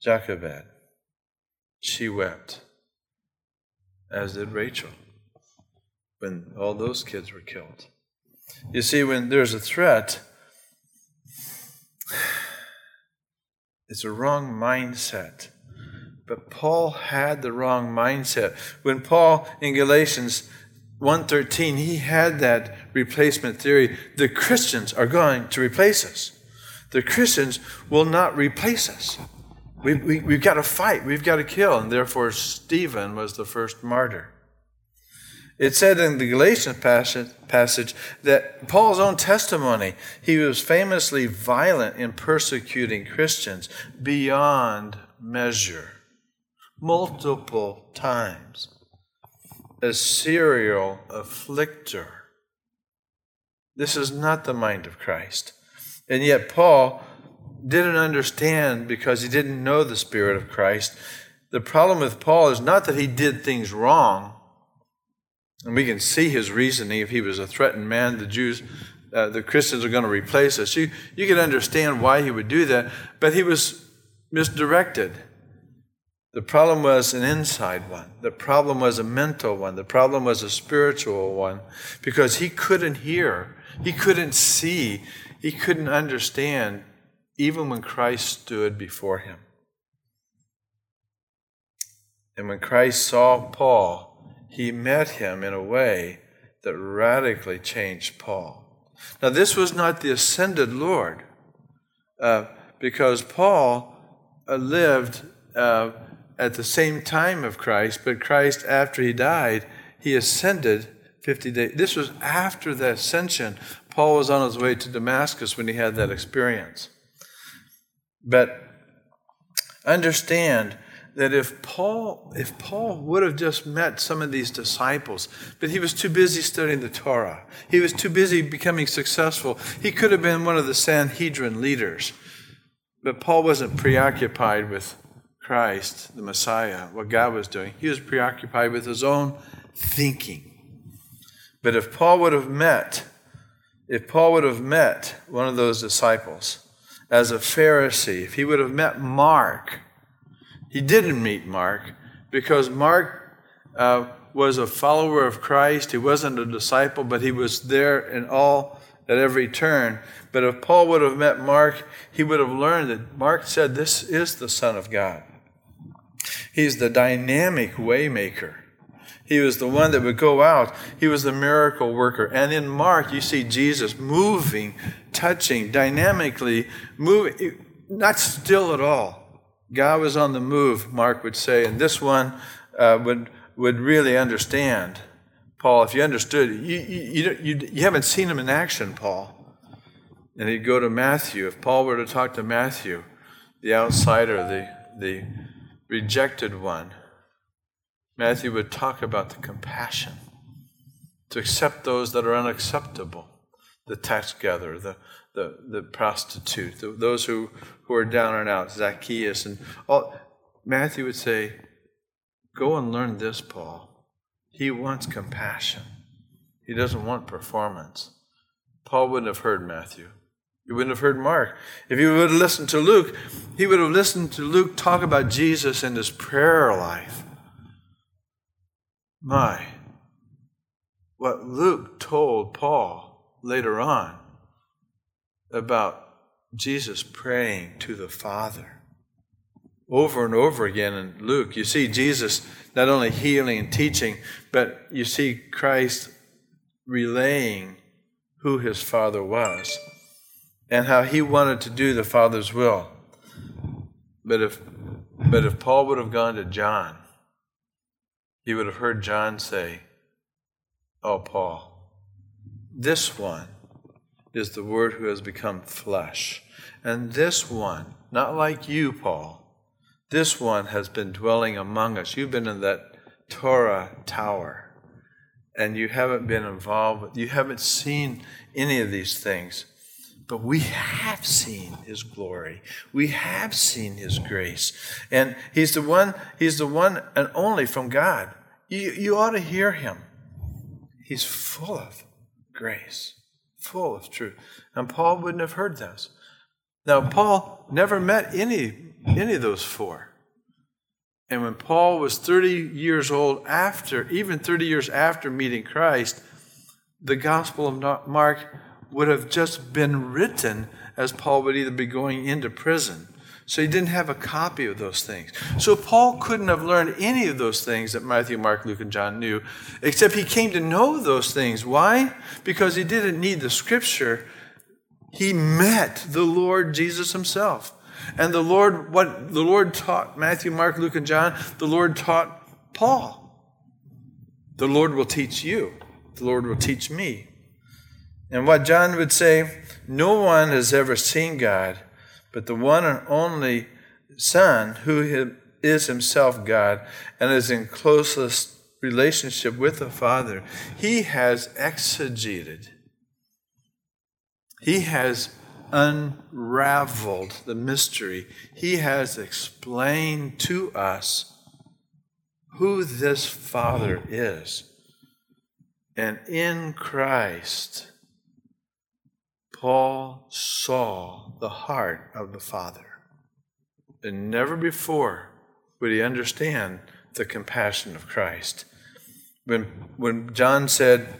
Jochebed, 0.02 0.64
she 1.80 2.08
wept, 2.08 2.60
as 4.10 4.34
did 4.34 4.52
Rachel 4.52 4.90
when 6.18 6.52
all 6.58 6.74
those 6.74 7.04
kids 7.04 7.32
were 7.32 7.40
killed. 7.40 7.86
You 8.72 8.82
see, 8.82 9.04
when 9.04 9.28
there's 9.28 9.52
a 9.52 9.60
threat, 9.60 10.20
it's 13.88 14.04
a 14.04 14.10
wrong 14.10 14.52
mindset 14.52 15.48
but 16.26 16.50
Paul 16.50 16.90
had 16.90 17.42
the 17.42 17.52
wrong 17.52 17.88
mindset. 17.88 18.56
When 18.82 19.00
Paul 19.00 19.48
in 19.60 19.74
Galatians 19.74 20.48
1:13 21.00 21.76
he 21.76 21.96
had 21.96 22.40
that 22.40 22.76
replacement 22.92 23.60
theory, 23.60 23.96
the 24.16 24.28
Christians 24.28 24.92
are 24.92 25.06
going 25.06 25.48
to 25.48 25.60
replace 25.60 26.04
us. 26.04 26.32
The 26.90 27.02
Christians 27.02 27.60
will 27.90 28.04
not 28.04 28.36
replace 28.36 28.88
us. 28.88 29.18
We, 29.82 29.94
we, 29.94 30.20
we've 30.20 30.42
got 30.42 30.54
to 30.54 30.62
fight, 30.62 31.04
we've 31.04 31.24
got 31.24 31.36
to 31.36 31.44
kill, 31.44 31.78
and 31.78 31.92
therefore 31.92 32.32
Stephen 32.32 33.14
was 33.14 33.36
the 33.36 33.44
first 33.44 33.84
martyr. 33.84 34.32
It 35.58 35.74
said 35.74 35.98
in 35.98 36.18
the 36.18 36.28
Galatians 36.28 36.78
passage, 36.78 37.28
passage, 37.48 37.94
that 38.22 38.68
Paul's 38.68 38.98
own 38.98 39.16
testimony, 39.16 39.94
he 40.20 40.36
was 40.36 40.60
famously 40.60 41.26
violent 41.26 41.96
in 41.96 42.12
persecuting 42.12 43.06
Christians 43.06 43.68
beyond 44.02 44.98
measure 45.20 45.92
multiple 46.80 47.86
times. 47.94 48.68
A 49.82 49.94
serial 49.94 51.00
afflictor. 51.08 52.08
This 53.74 53.96
is 53.96 54.10
not 54.10 54.44
the 54.44 54.54
mind 54.54 54.86
of 54.86 54.98
Christ. 54.98 55.52
And 56.08 56.22
yet, 56.22 56.48
Paul 56.48 57.02
didn't 57.66 57.96
understand 57.96 58.86
because 58.86 59.22
he 59.22 59.28
didn't 59.28 59.62
know 59.62 59.82
the 59.82 59.96
Spirit 59.96 60.36
of 60.36 60.48
Christ. 60.48 60.96
The 61.50 61.60
problem 61.60 62.00
with 62.00 62.20
Paul 62.20 62.48
is 62.50 62.60
not 62.60 62.84
that 62.84 62.96
he 62.96 63.06
did 63.06 63.42
things 63.42 63.72
wrong, 63.72 64.34
and 65.64 65.74
we 65.74 65.86
can 65.86 65.98
see 66.00 66.28
his 66.28 66.50
reasoning. 66.50 67.00
If 67.00 67.10
he 67.10 67.20
was 67.20 67.38
a 67.38 67.46
threatened 67.46 67.88
man, 67.88 68.18
the 68.18 68.26
Jews, 68.26 68.62
uh, 69.12 69.30
the 69.30 69.42
Christians 69.42 69.84
are 69.84 69.88
going 69.88 70.04
to 70.04 70.08
replace 70.10 70.58
us. 70.58 70.76
You, 70.76 70.90
you 71.16 71.26
can 71.26 71.38
understand 71.38 72.02
why 72.02 72.22
he 72.22 72.30
would 72.30 72.48
do 72.48 72.64
that, 72.66 72.92
but 73.20 73.34
he 73.34 73.42
was 73.42 73.88
misdirected. 74.30 75.12
The 76.34 76.42
problem 76.42 76.82
was 76.82 77.14
an 77.14 77.22
inside 77.22 77.88
one. 77.88 78.12
The 78.20 78.30
problem 78.30 78.80
was 78.80 78.98
a 78.98 79.04
mental 79.04 79.56
one. 79.56 79.74
The 79.74 79.84
problem 79.84 80.24
was 80.24 80.42
a 80.42 80.50
spiritual 80.50 81.34
one 81.34 81.60
because 82.02 82.36
he 82.36 82.50
couldn't 82.50 82.96
hear, 82.96 83.56
he 83.82 83.92
couldn't 83.92 84.34
see, 84.34 85.02
he 85.40 85.52
couldn't 85.52 85.88
understand 85.88 86.84
even 87.38 87.68
when 87.68 87.82
Christ 87.82 88.28
stood 88.42 88.78
before 88.78 89.18
him. 89.18 89.38
And 92.36 92.48
when 92.48 92.60
Christ 92.60 93.06
saw 93.06 93.48
Paul, 93.50 94.34
he 94.48 94.72
met 94.72 95.10
him 95.10 95.42
in 95.42 95.52
a 95.52 95.62
way 95.62 96.20
that 96.62 96.76
radically 96.76 97.58
changed 97.58 98.18
Paul. 98.18 98.64
Now, 99.22 99.30
this 99.30 99.56
was 99.56 99.74
not 99.74 100.00
the 100.00 100.10
ascended 100.10 100.72
Lord, 100.72 101.22
uh, 102.20 102.46
because 102.78 103.22
Paul 103.22 103.94
uh, 104.48 104.56
lived 104.56 105.22
uh, 105.54 105.92
at 106.38 106.54
the 106.54 106.64
same 106.64 107.02
time 107.02 107.44
of 107.44 107.58
Christ, 107.58 108.00
but 108.04 108.20
Christ, 108.20 108.64
after 108.66 109.02
he 109.02 109.12
died, 109.12 109.66
he 110.00 110.14
ascended 110.14 110.88
50 111.22 111.50
days. 111.50 111.72
This 111.74 111.96
was 111.96 112.10
after 112.20 112.74
the 112.74 112.92
ascension. 112.92 113.58
Paul 113.96 114.16
was 114.16 114.28
on 114.28 114.44
his 114.44 114.58
way 114.58 114.74
to 114.74 114.90
Damascus 114.90 115.56
when 115.56 115.68
he 115.68 115.72
had 115.72 115.94
that 115.94 116.10
experience. 116.10 116.90
But 118.22 118.60
understand 119.86 120.76
that 121.14 121.32
if 121.32 121.62
Paul, 121.62 122.30
if 122.36 122.58
Paul 122.58 123.00
would 123.00 123.22
have 123.22 123.36
just 123.36 123.64
met 123.64 123.98
some 123.98 124.20
of 124.20 124.30
these 124.30 124.50
disciples, 124.50 125.30
but 125.60 125.70
he 125.70 125.78
was 125.78 125.94
too 125.94 126.10
busy 126.10 126.42
studying 126.42 126.80
the 126.80 126.90
Torah, 126.90 127.46
he 127.70 127.80
was 127.80 127.94
too 127.94 128.10
busy 128.10 128.42
becoming 128.42 128.86
successful, 128.86 129.58
he 129.80 129.90
could 129.90 130.12
have 130.12 130.20
been 130.20 130.44
one 130.44 130.58
of 130.58 130.66
the 130.66 130.74
Sanhedrin 130.74 131.62
leaders. 131.62 132.12
But 133.02 133.18
Paul 133.18 133.44
wasn't 133.44 133.78
preoccupied 133.78 134.68
with 134.68 134.94
Christ, 135.40 136.14
the 136.14 136.22
Messiah, 136.22 136.88
what 136.88 137.08
God 137.08 137.32
was 137.32 137.48
doing. 137.48 137.72
He 137.80 137.88
was 137.88 138.00
preoccupied 138.00 138.72
with 138.72 138.84
his 138.84 139.02
own 139.02 139.38
thinking. 139.74 140.52
But 141.62 141.74
if 141.74 141.96
Paul 141.96 142.18
would 142.18 142.34
have 142.34 142.50
met, 142.50 143.02
if 143.88 144.08
Paul 144.08 144.32
would 144.32 144.44
have 144.44 144.60
met 144.60 145.16
one 145.28 145.46
of 145.46 145.56
those 145.56 145.80
disciples 145.80 146.66
as 147.10 147.30
a 147.30 147.38
Pharisee, 147.38 148.24
if 148.24 148.34
he 148.34 148.44
would 148.44 148.58
have 148.58 148.72
met 148.72 149.00
Mark, 149.00 149.80
he 150.68 150.80
didn't 150.80 151.22
meet 151.22 151.46
Mark 151.46 151.92
because 152.30 152.68
Mark 152.68 153.38
uh, 153.76 154.06
was 154.34 154.58
a 154.58 154.66
follower 154.66 155.24
of 155.24 155.40
Christ. 155.40 155.92
He 155.92 155.98
wasn't 155.98 156.38
a 156.38 156.44
disciple, 156.44 157.04
but 157.04 157.22
he 157.22 157.32
was 157.32 157.62
there 157.62 157.98
in 157.98 158.28
all 158.28 158.80
at 159.08 159.18
every 159.18 159.48
turn. 159.48 160.00
But 160.32 160.44
if 160.44 160.60
Paul 160.60 160.88
would 160.88 161.02
have 161.02 161.16
met 161.16 161.40
Mark, 161.40 161.86
he 162.10 162.22
would 162.22 162.40
have 162.40 162.50
learned 162.50 162.90
that 162.90 163.16
Mark 163.16 163.46
said, 163.46 163.74
This 163.74 164.02
is 164.02 164.36
the 164.36 164.48
Son 164.48 164.76
of 164.76 164.90
God. 164.90 165.22
He's 166.52 166.78
the 166.78 166.90
dynamic 166.90 167.74
waymaker. 167.74 168.54
He 169.26 169.40
was 169.40 169.58
the 169.58 169.66
one 169.66 169.90
that 169.90 170.02
would 170.02 170.16
go 170.16 170.42
out. 170.42 170.74
He 170.98 171.08
was 171.08 171.24
the 171.24 171.32
miracle 171.32 171.92
worker. 171.92 172.26
And 172.26 172.52
in 172.52 172.68
Mark, 172.68 173.12
you 173.12 173.20
see 173.20 173.42
Jesus 173.44 173.98
moving, 173.98 174.74
touching, 175.12 175.72
dynamically 175.72 176.68
moving, 176.96 177.64
not 177.88 178.18
still 178.18 178.72
at 178.72 178.80
all. 178.80 179.42
God 179.72 180.00
was 180.00 180.16
on 180.16 180.32
the 180.32 180.40
move, 180.40 180.92
Mark 180.92 181.24
would 181.24 181.34
say, 181.34 181.64
and 181.64 181.80
this 181.80 182.00
one 182.00 182.34
uh, 182.78 182.98
would, 183.02 183.28
would 183.56 183.80
really 183.80 184.16
understand. 184.16 185.00
Paul, 185.58 185.82
if 185.82 185.92
you 185.92 186.02
understood, 186.02 186.50
you, 186.50 186.78
you, 186.78 187.38
you, 187.42 187.68
you 187.72 187.82
haven't 187.82 188.04
seen 188.04 188.28
him 188.28 188.38
in 188.38 188.48
action, 188.48 188.94
Paul. 188.94 189.32
And 190.38 190.48
he'd 190.48 190.64
go 190.64 190.78
to 190.78 190.88
Matthew. 190.88 191.48
If 191.48 191.60
Paul 191.60 191.86
were 191.86 191.96
to 191.96 192.06
talk 192.06 192.34
to 192.34 192.42
Matthew, 192.42 193.02
the 193.62 193.74
outsider, 193.74 194.36
the, 194.36 194.68
the 195.04 195.24
rejected 195.88 196.60
one, 196.60 196.92
Matthew 198.16 198.52
would 198.52 198.70
talk 198.70 199.02
about 199.02 199.30
the 199.30 199.36
compassion 199.36 200.14
to 201.30 201.38
accept 201.38 201.84
those 201.84 202.12
that 202.12 202.26
are 202.26 202.34
unacceptable 202.34 203.28
the 203.86 203.96
tax 203.96 204.32
gatherer, 204.32 204.78
the, 204.78 204.96
the, 205.34 205.58
the 205.68 205.82
prostitute, 205.82 206.80
the, 206.80 206.90
those 206.90 207.24
who, 207.26 207.50
who 207.84 207.94
are 207.94 208.04
down 208.04 208.34
and 208.34 208.48
out, 208.48 208.72
Zacchaeus, 208.72 209.46
and 209.46 209.58
all. 209.88 210.14
Matthew 210.64 211.04
would 211.04 211.16
say, 211.16 211.52
Go 212.56 212.76
and 212.76 212.90
learn 212.90 213.18
this, 213.18 213.40
Paul. 213.40 214.06
He 214.50 214.70
wants 214.70 215.06
compassion, 215.06 215.82
he 216.66 216.74
doesn't 216.74 217.04
want 217.04 217.26
performance. 217.26 218.10
Paul 218.84 219.08
wouldn't 219.08 219.28
have 219.28 219.38
heard 219.38 219.66
Matthew. 219.66 220.10
He 220.64 220.72
wouldn't 220.72 220.90
have 220.90 221.00
heard 221.00 221.18
Mark. 221.18 221.56
If 221.88 221.98
he 221.98 222.06
would 222.06 222.30
have 222.30 222.40
listened 222.40 222.68
to 222.70 222.78
Luke, 222.78 223.16
he 223.56 223.66
would 223.66 223.78
have 223.78 223.90
listened 223.90 224.32
to 224.32 224.42
Luke 224.42 224.76
talk 224.76 225.02
about 225.02 225.28
Jesus 225.28 225.82
and 225.82 225.96
his 225.96 226.10
prayer 226.10 226.76
life. 226.76 227.22
My, 229.28 229.66
what 231.16 231.48
Luke 231.48 231.98
told 231.98 232.54
Paul 232.54 233.40
later 233.42 233.80
on 233.80 234.16
about 235.50 236.14
Jesus 236.54 237.02
praying 237.02 237.80
to 237.80 237.96
the 237.96 238.08
Father. 238.08 238.82
Over 239.90 240.24
and 240.24 240.32
over 240.32 240.64
again 240.64 240.94
in 240.94 241.26
Luke, 241.26 241.56
you 241.56 241.64
see 241.64 241.88
Jesus 241.88 242.46
not 242.76 242.88
only 242.88 243.10
healing 243.10 243.58
and 243.58 243.72
teaching, 243.72 244.18
but 244.52 244.86
you 244.92 245.04
see 245.04 245.34
Christ 245.34 246.08
relaying 246.86 247.78
who 248.42 248.58
his 248.58 248.80
Father 248.80 249.24
was 249.24 249.76
and 250.70 250.86
how 250.86 251.02
he 251.02 251.20
wanted 251.20 251.60
to 251.62 251.70
do 251.70 251.94
the 251.94 252.04
Father's 252.04 252.54
will. 252.54 252.92
But 254.24 254.40
if, 254.40 254.60
but 255.18 255.44
if 255.44 255.58
Paul 255.58 255.86
would 255.86 255.98
have 255.98 256.12
gone 256.12 256.36
to 256.36 256.44
John, 256.44 256.98
he 258.46 258.54
would 258.54 258.66
have 258.66 258.76
heard 258.76 259.02
John 259.02 259.40
say, 259.40 259.80
Oh, 261.02 261.18
Paul, 261.18 261.90
this 262.72 263.18
one 263.18 263.48
is 264.32 264.50
the 264.50 264.64
Word 264.64 264.94
who 264.94 265.06
has 265.06 265.20
become 265.20 265.60
flesh. 265.62 266.42
And 266.84 267.12
this 267.12 267.50
one, 267.50 267.94
not 268.12 268.36
like 268.36 268.68
you, 268.68 268.92
Paul, 268.92 269.42
this 270.10 270.40
one 270.40 270.66
has 270.66 270.88
been 270.88 271.10
dwelling 271.10 271.58
among 271.58 271.98
us. 271.98 272.16
You've 272.16 272.30
been 272.30 272.46
in 272.46 272.60
that 272.60 272.96
Torah 273.28 273.90
tower, 274.06 274.70
and 275.56 275.76
you 275.76 275.88
haven't 275.88 276.28
been 276.28 276.44
involved, 276.44 277.16
you 277.16 277.28
haven't 277.28 277.60
seen 277.60 278.22
any 278.54 278.80
of 278.80 278.92
these 278.92 279.18
things. 279.18 279.64
But 280.28 280.42
we 280.42 280.60
have 280.60 281.24
seen 281.24 281.72
his 281.84 282.02
glory. 282.02 282.62
We 282.92 283.08
have 283.08 283.54
seen 283.54 283.96
his 283.96 284.18
grace. 284.18 284.72
And 285.10 285.36
he's 285.54 285.74
the 285.74 285.82
one, 285.82 286.14
he's 286.38 286.58
the 286.58 286.66
one 286.66 287.02
and 287.14 287.30
only 287.34 287.64
from 287.64 287.88
God. 287.88 288.34
You, 288.68 288.92
you 288.92 289.16
ought 289.16 289.30
to 289.30 289.40
hear 289.40 289.72
him. 289.72 289.98
He's 291.04 291.24
full 291.24 291.78
of 291.78 292.04
grace 292.52 293.14
full 293.66 293.96
of 293.96 294.10
truth. 294.10 294.34
And 294.74 294.88
Paul 294.88 295.18
wouldn't 295.18 295.40
have 295.40 295.52
heard 295.52 295.76
this. 295.76 296.10
Now, 296.86 297.08
Paul 297.08 297.66
never 297.70 297.98
met 297.98 298.34
any, 298.34 298.94
any 299.06 299.34
of 299.34 299.42
those 299.42 299.62
four. 299.62 300.12
And 301.28 301.42
when 301.42 301.54
Paul 301.54 301.98
was 301.98 302.18
30 302.18 302.48
years 302.48 303.10
old 303.10 303.44
after, 303.46 304.08
even 304.10 304.38
30 304.38 304.66
years 304.66 304.88
after 304.88 305.28
meeting 305.28 305.64
Christ, 305.64 306.22
the 307.00 307.16
Gospel 307.16 307.66
of 307.66 308.06
Mark 308.06 308.56
would 308.92 309.08
have 309.08 309.28
just 309.28 309.72
been 309.72 310.12
written 310.12 310.68
as 310.96 311.10
Paul 311.10 311.42
would 311.42 311.56
either 311.56 311.72
be 311.72 311.86
going 311.86 312.26
into 312.26 312.48
prison 312.48 313.08
so 313.46 313.62
he 313.62 313.68
didn't 313.68 313.88
have 313.88 314.08
a 314.08 314.14
copy 314.14 314.66
of 314.66 314.76
those 314.78 315.04
things. 315.04 315.32
So 315.58 315.76
Paul 315.76 316.18
couldn't 316.18 316.48
have 316.48 316.64
learned 316.64 316.96
any 316.98 317.28
of 317.28 317.38
those 317.38 317.64
things 317.64 317.92
that 317.92 318.02
Matthew, 318.02 318.36
Mark, 318.36 318.64
Luke, 318.64 318.80
and 318.80 318.90
John 318.90 319.20
knew, 319.20 319.40
except 319.82 320.14
he 320.14 320.24
came 320.24 320.50
to 320.50 320.60
know 320.60 321.00
those 321.00 321.32
things. 321.32 321.64
Why? 321.64 322.12
Because 322.42 322.74
he 322.74 322.82
didn't 322.82 323.20
need 323.20 323.40
the 323.40 323.48
scripture. 323.48 324.26
He 325.12 325.32
met 325.32 326.06
the 326.10 326.24
Lord 326.24 326.74
Jesus 326.74 327.12
himself. 327.12 327.72
And 328.18 328.34
the 328.34 328.42
Lord, 328.42 328.92
what 328.92 329.32
the 329.32 329.42
Lord 329.42 329.72
taught 329.72 330.18
Matthew, 330.18 330.50
Mark, 330.50 330.76
Luke, 330.76 330.96
and 330.96 331.06
John, 331.06 331.38
the 331.58 331.66
Lord 331.68 331.96
taught 331.96 332.74
Paul. 332.74 333.22
The 334.56 334.66
Lord 334.66 334.94
will 334.94 335.04
teach 335.04 335.44
you. 335.44 335.74
The 336.16 336.24
Lord 336.24 336.46
will 336.46 336.56
teach 336.56 336.90
me. 336.90 337.28
And 338.28 338.44
what 338.44 338.64
John 338.64 338.96
would 338.96 339.12
say, 339.12 339.62
no 339.86 340.20
one 340.20 340.48
has 340.48 340.74
ever 340.74 340.96
seen 340.96 341.36
God 341.36 341.78
but 342.36 342.44
the 342.44 342.54
one 342.54 342.84
and 342.84 343.00
only 343.08 343.66
Son, 344.18 344.74
who 344.84 345.32
is 345.62 345.86
himself 345.86 346.44
God 346.44 346.86
and 347.18 347.32
is 347.32 347.50
in 347.50 347.66
closest 347.66 348.58
relationship 348.82 349.56
with 349.56 349.78
the 349.78 349.88
Father, 349.88 350.44
he 350.76 351.00
has 351.00 351.48
exegeted, 351.58 352.68
he 354.60 354.80
has 354.80 355.30
unraveled 355.72 357.40
the 357.46 357.54
mystery, 357.54 358.26
he 358.54 358.76
has 358.76 359.16
explained 359.16 360.38
to 360.40 360.70
us 360.74 361.32
who 362.58 362.84
this 362.84 363.24
Father 363.26 364.02
is. 364.10 364.64
And 365.96 366.18
in 366.28 366.74
Christ, 366.74 367.92
Paul 369.54 370.26
saw 370.28 371.25
the 371.40 371.48
heart 371.48 372.10
of 372.14 372.32
the 372.32 372.40
Father. 372.40 372.86
And 374.02 374.30
never 374.30 374.56
before 374.56 375.30
would 375.80 375.90
he 375.90 376.02
understand 376.02 376.80
the 377.14 377.24
compassion 377.24 377.96
of 377.96 378.06
Christ. 378.06 378.64
When, 379.44 379.64
when 379.96 380.32
John 380.34 380.68
said, 380.68 381.14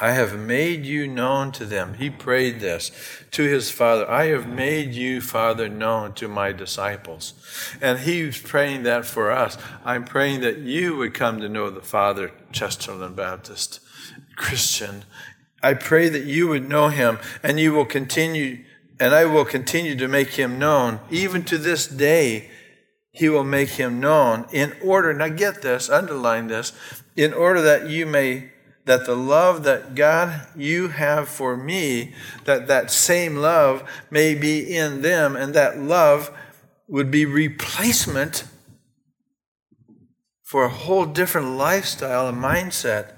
I 0.00 0.12
have 0.12 0.38
made 0.38 0.84
you 0.84 1.06
known 1.06 1.52
to 1.52 1.64
them. 1.64 1.94
He 1.94 2.10
prayed 2.10 2.60
this 2.60 2.90
to 3.32 3.42
his 3.42 3.70
Father. 3.70 4.10
I 4.10 4.26
have 4.26 4.48
made 4.48 4.94
you, 4.94 5.20
Father, 5.20 5.68
known 5.68 6.14
to 6.14 6.28
my 6.28 6.50
disciples. 6.50 7.34
And 7.80 8.00
he's 8.00 8.40
praying 8.40 8.84
that 8.84 9.04
for 9.04 9.30
us. 9.30 9.56
I'm 9.84 10.04
praying 10.04 10.40
that 10.40 10.58
you 10.58 10.96
would 10.96 11.14
come 11.14 11.40
to 11.40 11.48
know 11.48 11.70
the 11.70 11.82
Father, 11.82 12.32
Chesterland 12.52 13.16
Baptist 13.16 13.80
Christian. 14.34 15.04
I 15.62 15.74
pray 15.74 16.08
that 16.08 16.24
you 16.24 16.48
would 16.48 16.68
know 16.68 16.88
him 16.88 17.18
and 17.42 17.60
you 17.60 17.72
will 17.72 17.86
continue, 17.86 18.64
and 19.02 19.16
I 19.16 19.24
will 19.24 19.44
continue 19.44 19.96
to 19.96 20.06
make 20.06 20.28
him 20.28 20.60
known. 20.60 21.00
Even 21.10 21.42
to 21.46 21.58
this 21.58 21.88
day, 21.88 22.48
he 23.10 23.28
will 23.28 23.42
make 23.42 23.70
him 23.70 23.98
known 23.98 24.46
in 24.52 24.76
order, 24.80 25.12
now 25.12 25.26
get 25.26 25.60
this, 25.60 25.90
underline 25.90 26.46
this, 26.46 26.72
in 27.16 27.32
order 27.34 27.60
that 27.62 27.88
you 27.88 28.06
may 28.06 28.52
that 28.84 29.04
the 29.04 29.16
love 29.16 29.64
that 29.64 29.96
God 29.96 30.46
you 30.54 30.86
have 30.86 31.28
for 31.28 31.56
me, 31.56 32.14
that 32.44 32.68
that 32.68 32.92
same 32.92 33.34
love 33.34 33.82
may 34.08 34.36
be 34.36 34.72
in 34.72 35.02
them, 35.02 35.34
and 35.34 35.52
that 35.52 35.80
love 35.80 36.30
would 36.86 37.10
be 37.10 37.26
replacement 37.26 38.44
for 40.44 40.64
a 40.64 40.68
whole 40.68 41.06
different 41.06 41.56
lifestyle 41.56 42.28
and 42.28 42.38
mindset, 42.38 43.14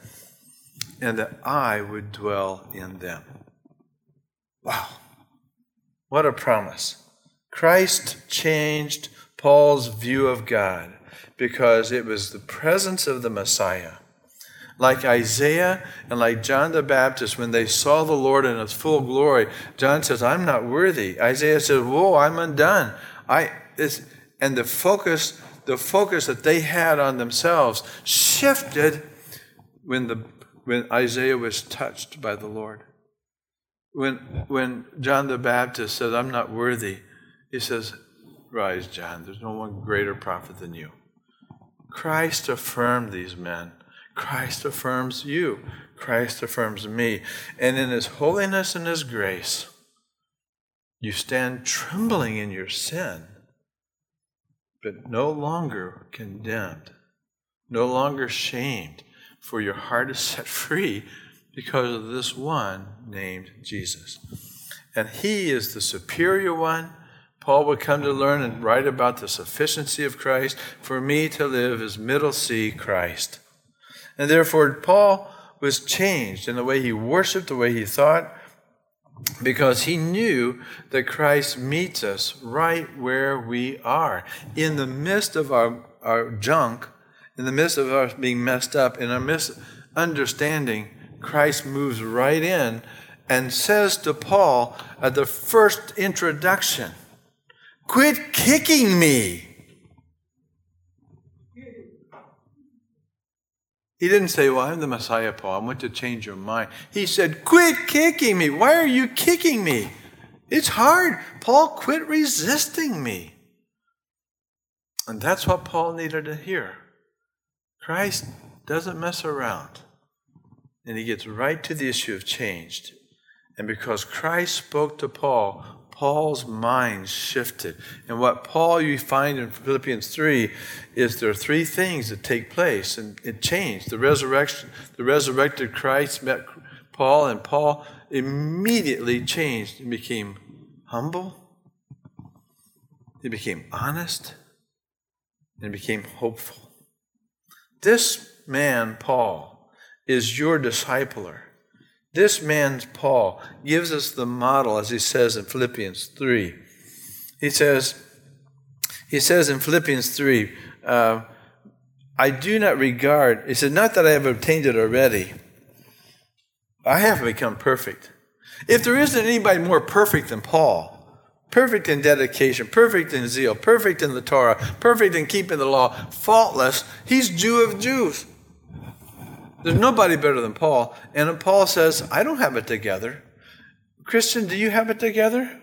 and 1.02 1.18
that 1.18 1.38
I 1.44 1.82
would 1.82 2.10
dwell 2.10 2.66
in 2.72 3.00
them. 3.00 3.22
Wow. 4.62 4.88
What 6.14 6.26
a 6.26 6.32
promise. 6.32 7.02
Christ 7.50 8.28
changed 8.28 9.08
Paul's 9.36 9.88
view 9.88 10.28
of 10.28 10.46
God 10.46 10.92
because 11.36 11.90
it 11.90 12.04
was 12.04 12.30
the 12.30 12.38
presence 12.38 13.08
of 13.08 13.22
the 13.22 13.30
Messiah 13.30 13.94
like 14.78 15.04
Isaiah 15.04 15.84
and 16.08 16.20
like 16.20 16.44
John 16.44 16.70
the 16.70 16.84
Baptist, 16.84 17.36
when 17.36 17.50
they 17.50 17.66
saw 17.66 18.04
the 18.04 18.12
Lord 18.12 18.44
in 18.44 18.58
his 18.58 18.72
full 18.72 19.00
glory, 19.00 19.48
John 19.76 20.04
says, 20.04 20.22
I'm 20.22 20.44
not 20.44 20.64
worthy. 20.64 21.20
Isaiah 21.20 21.58
says, 21.58 21.82
Whoa, 21.82 22.14
I'm 22.14 22.38
undone. 22.38 22.94
I 23.28 23.50
this 23.74 24.06
and 24.40 24.56
the 24.56 24.62
focus, 24.62 25.40
the 25.64 25.76
focus 25.76 26.26
that 26.26 26.44
they 26.44 26.60
had 26.60 27.00
on 27.00 27.18
themselves 27.18 27.82
shifted 28.04 29.02
when 29.84 30.06
the 30.06 30.24
when 30.62 30.86
Isaiah 30.92 31.38
was 31.38 31.60
touched 31.60 32.20
by 32.20 32.36
the 32.36 32.46
Lord. 32.46 32.84
When 33.94 34.16
when 34.48 34.86
John 35.00 35.28
the 35.28 35.38
Baptist 35.38 35.96
said, 35.96 36.12
I'm 36.12 36.30
not 36.30 36.50
worthy, 36.50 36.98
he 37.50 37.60
says, 37.60 37.94
Rise, 38.50 38.86
John, 38.86 39.24
there's 39.24 39.40
no 39.40 39.52
one 39.52 39.80
greater 39.80 40.14
prophet 40.14 40.58
than 40.58 40.74
you. 40.74 40.90
Christ 41.90 42.48
affirmed 42.48 43.12
these 43.12 43.36
men 43.36 43.72
Christ 44.14 44.64
affirms 44.64 45.24
you. 45.24 45.60
Christ 45.96 46.42
affirms 46.42 46.86
me. 46.86 47.22
And 47.58 47.76
in 47.76 47.90
His 47.90 48.06
holiness 48.06 48.74
and 48.74 48.86
His 48.86 49.02
grace, 49.02 49.68
you 51.00 51.12
stand 51.12 51.66
trembling 51.66 52.36
in 52.36 52.50
your 52.50 52.68
sin, 52.68 53.24
but 54.82 55.08
no 55.08 55.30
longer 55.30 56.06
condemned, 56.12 56.92
no 57.68 57.86
longer 57.86 58.28
shamed, 58.28 59.02
for 59.40 59.60
your 59.60 59.74
heart 59.74 60.10
is 60.10 60.20
set 60.20 60.46
free 60.46 61.04
because 61.54 61.94
of 61.94 62.08
this 62.08 62.36
one 62.36 62.86
named 63.06 63.50
Jesus. 63.62 64.18
And 64.94 65.08
He 65.08 65.50
is 65.50 65.74
the 65.74 65.80
superior 65.80 66.54
one. 66.54 66.90
Paul 67.40 67.66
would 67.66 67.80
come 67.80 68.02
to 68.02 68.12
learn 68.12 68.42
and 68.42 68.62
write 68.64 68.86
about 68.86 69.18
the 69.18 69.28
sufficiency 69.28 70.04
of 70.04 70.18
Christ. 70.18 70.56
For 70.80 71.00
me 71.00 71.28
to 71.30 71.46
live 71.46 71.82
is 71.82 71.98
middle 71.98 72.32
C 72.32 72.70
Christ. 72.70 73.38
And 74.16 74.30
therefore, 74.30 74.72
Paul 74.74 75.30
was 75.60 75.80
changed 75.80 76.48
in 76.48 76.56
the 76.56 76.64
way 76.64 76.80
he 76.80 76.92
worshiped, 76.92 77.48
the 77.48 77.56
way 77.56 77.72
he 77.72 77.84
thought, 77.84 78.32
because 79.42 79.82
he 79.82 79.96
knew 79.96 80.60
that 80.90 81.06
Christ 81.06 81.58
meets 81.58 82.02
us 82.02 82.36
right 82.42 82.96
where 82.98 83.38
we 83.38 83.78
are. 83.78 84.24
In 84.56 84.76
the 84.76 84.86
midst 84.86 85.36
of 85.36 85.52
our, 85.52 85.84
our 86.02 86.30
junk, 86.30 86.88
in 87.36 87.44
the 87.44 87.52
midst 87.52 87.78
of 87.78 87.92
us 87.92 88.14
being 88.14 88.42
messed 88.42 88.76
up, 88.76 88.98
in 88.98 89.10
our 89.10 89.20
misunderstanding, 89.20 90.88
Christ 91.24 91.66
moves 91.66 92.02
right 92.02 92.42
in 92.42 92.82
and 93.28 93.52
says 93.52 93.96
to 93.98 94.14
Paul 94.14 94.76
at 95.00 95.14
the 95.14 95.26
first 95.26 95.96
introduction, 95.96 96.92
Quit 97.86 98.32
kicking 98.32 98.98
me. 98.98 99.48
He 103.98 104.08
didn't 104.08 104.28
say, 104.28 104.50
Well, 104.50 104.66
I'm 104.66 104.80
the 104.80 104.86
Messiah, 104.86 105.32
Paul. 105.32 105.60
I 105.60 105.64
want 105.64 105.80
to 105.80 105.88
change 105.88 106.26
your 106.26 106.36
mind. 106.36 106.68
He 106.90 107.06
said, 107.06 107.44
Quit 107.44 107.86
kicking 107.86 108.36
me. 108.36 108.50
Why 108.50 108.74
are 108.74 108.86
you 108.86 109.08
kicking 109.08 109.64
me? 109.64 109.90
It's 110.50 110.68
hard. 110.68 111.18
Paul, 111.40 111.68
quit 111.68 112.06
resisting 112.06 113.02
me. 113.02 113.34
And 115.08 115.20
that's 115.20 115.46
what 115.46 115.64
Paul 115.64 115.94
needed 115.94 116.26
to 116.26 116.36
hear. 116.36 116.76
Christ 117.80 118.26
doesn't 118.66 118.98
mess 118.98 119.24
around. 119.24 119.80
And 120.86 120.98
he 120.98 121.04
gets 121.04 121.26
right 121.26 121.62
to 121.64 121.74
the 121.74 121.88
issue 121.88 122.14
of 122.14 122.24
changed. 122.24 122.92
And 123.56 123.66
because 123.66 124.04
Christ 124.04 124.54
spoke 124.56 124.98
to 124.98 125.08
Paul, 125.08 125.64
Paul's 125.90 126.44
mind 126.44 127.08
shifted. 127.08 127.76
And 128.08 128.18
what 128.18 128.42
Paul 128.42 128.80
you 128.80 128.98
find 128.98 129.38
in 129.38 129.50
Philippians 129.50 130.08
3 130.08 130.50
is 130.96 131.20
there 131.20 131.30
are 131.30 131.34
three 131.34 131.64
things 131.64 132.08
that 132.08 132.24
take 132.24 132.50
place 132.50 132.98
and 132.98 133.18
it 133.22 133.40
changed. 133.40 133.90
The 133.90 133.98
resurrection, 133.98 134.70
the 134.96 135.04
resurrected 135.04 135.72
Christ 135.72 136.22
met 136.22 136.46
Paul 136.92 137.26
and 137.26 137.44
Paul 137.44 137.86
immediately 138.10 139.24
changed 139.24 139.80
and 139.80 139.88
became 139.88 140.36
humble. 140.86 141.36
He 143.22 143.28
became 143.28 143.66
honest 143.70 144.34
and 145.62 145.70
became 145.70 146.02
hopeful. 146.02 146.70
This 147.82 148.32
man, 148.48 148.96
Paul, 148.98 149.53
is 150.06 150.38
your 150.38 150.58
discipler. 150.58 151.40
This 152.12 152.40
man, 152.40 152.80
Paul, 152.92 153.40
gives 153.64 153.92
us 153.92 154.12
the 154.12 154.26
model, 154.26 154.78
as 154.78 154.90
he 154.90 154.98
says 154.98 155.36
in 155.36 155.44
Philippians 155.44 156.06
3. 156.06 156.54
He 157.40 157.50
says, 157.50 158.00
he 159.08 159.20
says 159.20 159.48
in 159.48 159.58
Philippians 159.58 160.16
3, 160.16 160.52
uh, 160.86 161.22
I 162.16 162.30
do 162.30 162.58
not 162.58 162.78
regard, 162.78 163.44
he 163.48 163.54
said, 163.54 163.72
not 163.72 163.94
that 163.94 164.06
I 164.06 164.10
have 164.10 164.26
obtained 164.26 164.66
it 164.66 164.76
already. 164.76 165.32
I 166.84 167.00
have 167.00 167.22
become 167.22 167.56
perfect. 167.56 168.12
If 168.68 168.84
there 168.84 168.98
isn't 168.98 169.24
anybody 169.24 169.60
more 169.60 169.80
perfect 169.80 170.28
than 170.28 170.40
Paul, 170.40 170.94
perfect 171.50 171.88
in 171.88 172.00
dedication, 172.00 172.66
perfect 172.66 173.12
in 173.12 173.26
zeal, 173.26 173.54
perfect 173.54 174.02
in 174.02 174.14
the 174.14 174.20
Torah, 174.20 174.56
perfect 174.80 175.14
in 175.14 175.26
keeping 175.26 175.58
the 175.58 175.66
law, 175.66 175.88
faultless, 176.10 176.84
he's 177.04 177.28
Jew 177.28 177.64
of 177.64 177.80
Jews. 177.80 178.26
There's 179.64 179.78
nobody 179.78 180.16
better 180.16 180.42
than 180.42 180.52
Paul. 180.52 180.94
And 181.14 181.40
Paul 181.40 181.66
says, 181.66 182.06
I 182.12 182.22
don't 182.22 182.36
have 182.36 182.54
it 182.56 182.66
together. 182.66 183.24
Christian, 184.04 184.46
do 184.46 184.56
you 184.56 184.70
have 184.70 184.90
it 184.90 185.00
together? 185.00 185.58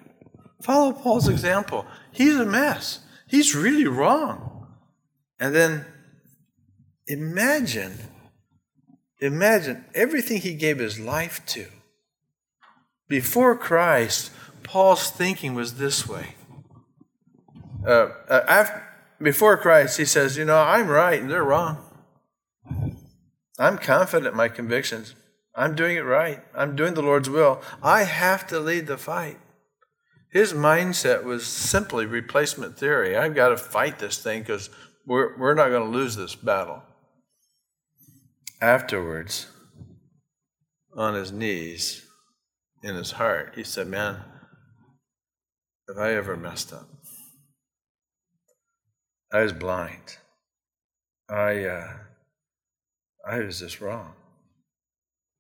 Follow 0.64 0.92
Paul's 0.92 1.28
example. 1.28 1.86
He's 2.12 2.36
a 2.36 2.46
mess. 2.46 3.02
He's 3.28 3.56
really 3.56 3.86
wrong. 3.86 4.68
And 5.40 5.54
then 5.54 5.86
imagine, 7.06 7.94
imagine 9.20 9.86
everything 9.94 10.42
he 10.42 10.56
gave 10.56 10.80
his 10.80 11.00
life 11.00 11.46
to. 11.48 11.68
Before 13.08 13.56
Christ, 13.56 14.32
Paul's 14.64 15.12
thinking 15.12 15.54
was 15.54 15.76
this 15.76 16.08
way. 16.08 16.36
Uh, 17.86 18.10
uh, 18.28 18.42
after, 18.48 18.84
before 19.22 19.58
Christ, 19.58 20.00
he 20.00 20.06
says, 20.06 20.38
You 20.38 20.46
know, 20.46 20.58
I'm 20.58 20.88
right 20.88 21.22
and 21.22 21.30
they're 21.30 21.44
wrong. 21.44 21.91
I'm 23.62 23.78
confident 23.78 24.32
in 24.32 24.38
my 24.38 24.50
convictions. 24.50 25.14
I'm 25.56 25.76
doing 25.76 25.96
it 25.96 26.02
right. 26.02 26.40
I'm 26.56 26.76
doing 26.76 26.96
the 26.96 27.04
Lord's 27.04 27.30
will. 27.30 27.62
I 27.84 28.04
have 28.04 28.48
to 28.48 28.60
lead 28.60 28.88
the 28.88 28.98
fight. 28.98 29.38
His 30.32 30.52
mindset 30.52 31.24
was 31.24 31.46
simply 31.46 32.08
replacement 32.08 32.76
theory. 32.76 33.16
I've 33.16 33.36
got 33.36 33.50
to 33.50 33.58
fight 33.58 34.00
this 34.00 34.18
thing 34.18 34.42
because 34.42 34.72
we're, 35.06 35.38
we're 35.38 35.54
not 35.54 35.70
going 35.70 35.92
to 35.92 35.96
lose 35.96 36.16
this 36.16 36.34
battle. 36.34 36.82
Afterwards, 38.60 39.48
on 40.98 41.14
his 41.14 41.32
knees, 41.32 42.04
in 42.82 42.96
his 42.96 43.12
heart, 43.12 43.54
he 43.56 43.64
said, 43.64 43.88
Man, 43.88 44.24
have 45.88 45.98
I 46.00 46.16
ever 46.16 46.36
messed 46.36 46.74
up? 46.74 46.88
I 49.32 49.44
was 49.44 49.54
blind. 49.54 50.18
I, 51.30 51.66
uh, 51.66 51.94
I 53.28 53.40
was 53.40 53.60
just 53.60 53.82
wrong. 53.82 54.14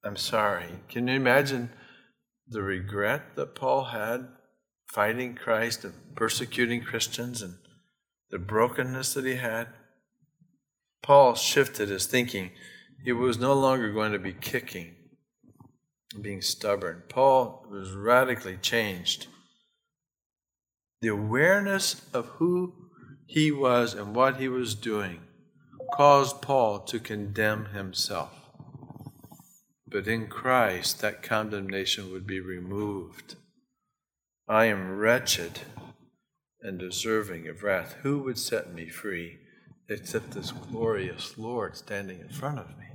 I'm 0.03 0.17
sorry. 0.17 0.67
Can 0.89 1.07
you 1.07 1.15
imagine 1.15 1.71
the 2.47 2.61
regret 2.61 3.35
that 3.35 3.55
Paul 3.55 3.85
had 3.85 4.27
fighting 4.91 5.35
Christ 5.35 5.83
and 5.83 5.93
persecuting 6.15 6.81
Christians 6.81 7.41
and 7.41 7.55
the 8.29 8.39
brokenness 8.39 9.13
that 9.13 9.25
he 9.25 9.35
had? 9.35 9.69
Paul 11.01 11.35
shifted 11.35 11.89
his 11.89 12.05
thinking. 12.05 12.51
He 13.03 13.11
was 13.11 13.39
no 13.39 13.53
longer 13.53 13.91
going 13.91 14.11
to 14.11 14.19
be 14.19 14.33
kicking, 14.33 14.93
and 16.13 16.21
being 16.21 16.41
stubborn. 16.41 17.03
Paul 17.09 17.65
was 17.69 17.93
radically 17.93 18.57
changed. 18.57 19.27
The 21.01 21.07
awareness 21.07 22.05
of 22.13 22.27
who 22.37 22.73
he 23.25 23.51
was 23.51 23.95
and 23.95 24.15
what 24.15 24.37
he 24.37 24.47
was 24.47 24.75
doing 24.75 25.21
caused 25.91 26.41
Paul 26.41 26.79
to 26.79 26.99
condemn 26.99 27.65
himself. 27.65 28.31
But 29.87 30.07
in 30.07 30.27
Christ, 30.27 31.01
that 31.01 31.21
condemnation 31.21 32.11
would 32.11 32.25
be 32.25 32.39
removed. 32.39 33.35
I 34.47 34.65
am 34.65 34.97
wretched 34.97 35.61
and 36.61 36.79
deserving 36.79 37.47
of 37.47 37.63
wrath. 37.63 37.95
Who 38.03 38.19
would 38.19 38.37
set 38.37 38.73
me 38.73 38.89
free 38.89 39.39
except 39.89 40.31
this 40.31 40.51
glorious 40.51 41.37
Lord 41.37 41.75
standing 41.75 42.19
in 42.21 42.29
front 42.29 42.59
of 42.59 42.69
me? 42.77 42.85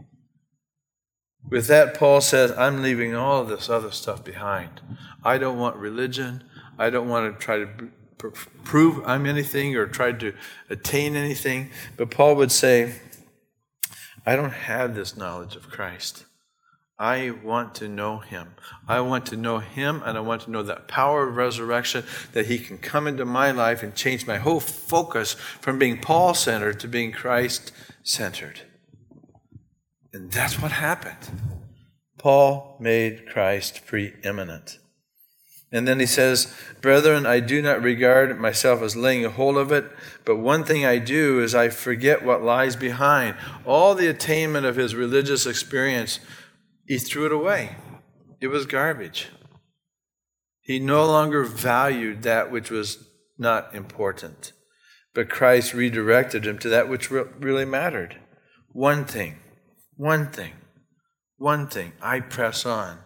With 1.48 1.66
that, 1.68 1.94
Paul 1.94 2.20
says, 2.20 2.50
I'm 2.52 2.82
leaving 2.82 3.14
all 3.14 3.44
this 3.44 3.68
other 3.68 3.92
stuff 3.92 4.24
behind. 4.24 4.80
I 5.22 5.38
don't 5.38 5.58
want 5.58 5.76
religion. 5.76 6.44
I 6.78 6.90
don't 6.90 7.08
want 7.08 7.32
to 7.32 7.44
try 7.44 7.58
to 7.58 7.68
prove 8.18 9.06
I'm 9.06 9.26
anything 9.26 9.76
or 9.76 9.86
tried 9.86 10.20
to 10.20 10.34
attain 10.70 11.16
anything. 11.16 11.70
But 11.96 12.10
Paul 12.10 12.36
would 12.36 12.52
say, 12.52 12.94
I 14.24 14.36
don't 14.36 14.52
have 14.52 14.94
this 14.94 15.16
knowledge 15.16 15.54
of 15.54 15.70
Christ. 15.70 16.24
I 16.98 17.30
want 17.30 17.74
to 17.76 17.88
know 17.88 18.18
him. 18.18 18.54
I 18.88 19.00
want 19.00 19.26
to 19.26 19.36
know 19.36 19.58
him 19.58 20.02
and 20.04 20.16
I 20.16 20.20
want 20.20 20.42
to 20.42 20.50
know 20.50 20.62
that 20.62 20.88
power 20.88 21.28
of 21.28 21.36
resurrection 21.36 22.04
that 22.32 22.46
he 22.46 22.58
can 22.58 22.78
come 22.78 23.06
into 23.06 23.26
my 23.26 23.50
life 23.50 23.82
and 23.82 23.94
change 23.94 24.26
my 24.26 24.38
whole 24.38 24.60
focus 24.60 25.34
from 25.34 25.78
being 25.78 26.00
Paul 26.00 26.32
centered 26.32 26.80
to 26.80 26.88
being 26.88 27.12
Christ 27.12 27.70
centered. 28.02 28.62
And 30.14 30.32
that's 30.32 30.60
what 30.60 30.72
happened. 30.72 31.30
Paul 32.16 32.78
made 32.80 33.28
Christ 33.28 33.84
preeminent. 33.86 34.78
And 35.72 35.86
then 35.86 35.98
he 35.98 36.06
says, 36.06 36.54
Brethren, 36.80 37.26
I 37.26 37.40
do 37.40 37.60
not 37.60 37.82
regard 37.82 38.38
myself 38.38 38.82
as 38.82 38.96
laying 38.96 39.24
a 39.24 39.30
hold 39.30 39.56
of 39.56 39.72
it, 39.72 39.90
but 40.24 40.36
one 40.36 40.64
thing 40.64 40.86
I 40.86 40.98
do 40.98 41.40
is 41.42 41.54
I 41.54 41.68
forget 41.70 42.24
what 42.24 42.42
lies 42.42 42.76
behind. 42.76 43.36
All 43.64 43.94
the 43.94 44.06
attainment 44.06 44.64
of 44.64 44.76
his 44.76 44.94
religious 44.94 45.44
experience 45.44 46.20
he 46.86 46.98
threw 46.98 47.26
it 47.26 47.32
away. 47.32 47.76
It 48.40 48.48
was 48.48 48.64
garbage. 48.64 49.28
He 50.60 50.78
no 50.78 51.04
longer 51.04 51.42
valued 51.42 52.22
that 52.22 52.50
which 52.50 52.70
was 52.70 53.08
not 53.36 53.74
important. 53.74 54.52
But 55.14 55.28
Christ 55.28 55.74
redirected 55.74 56.46
him 56.46 56.58
to 56.58 56.68
that 56.68 56.88
which 56.88 57.10
really 57.10 57.64
mattered. 57.64 58.20
One 58.72 59.04
thing, 59.04 59.38
one 59.96 60.30
thing, 60.30 60.52
one 61.38 61.66
thing. 61.66 61.92
I 62.00 62.20
press 62.20 62.64
on. 62.64 62.98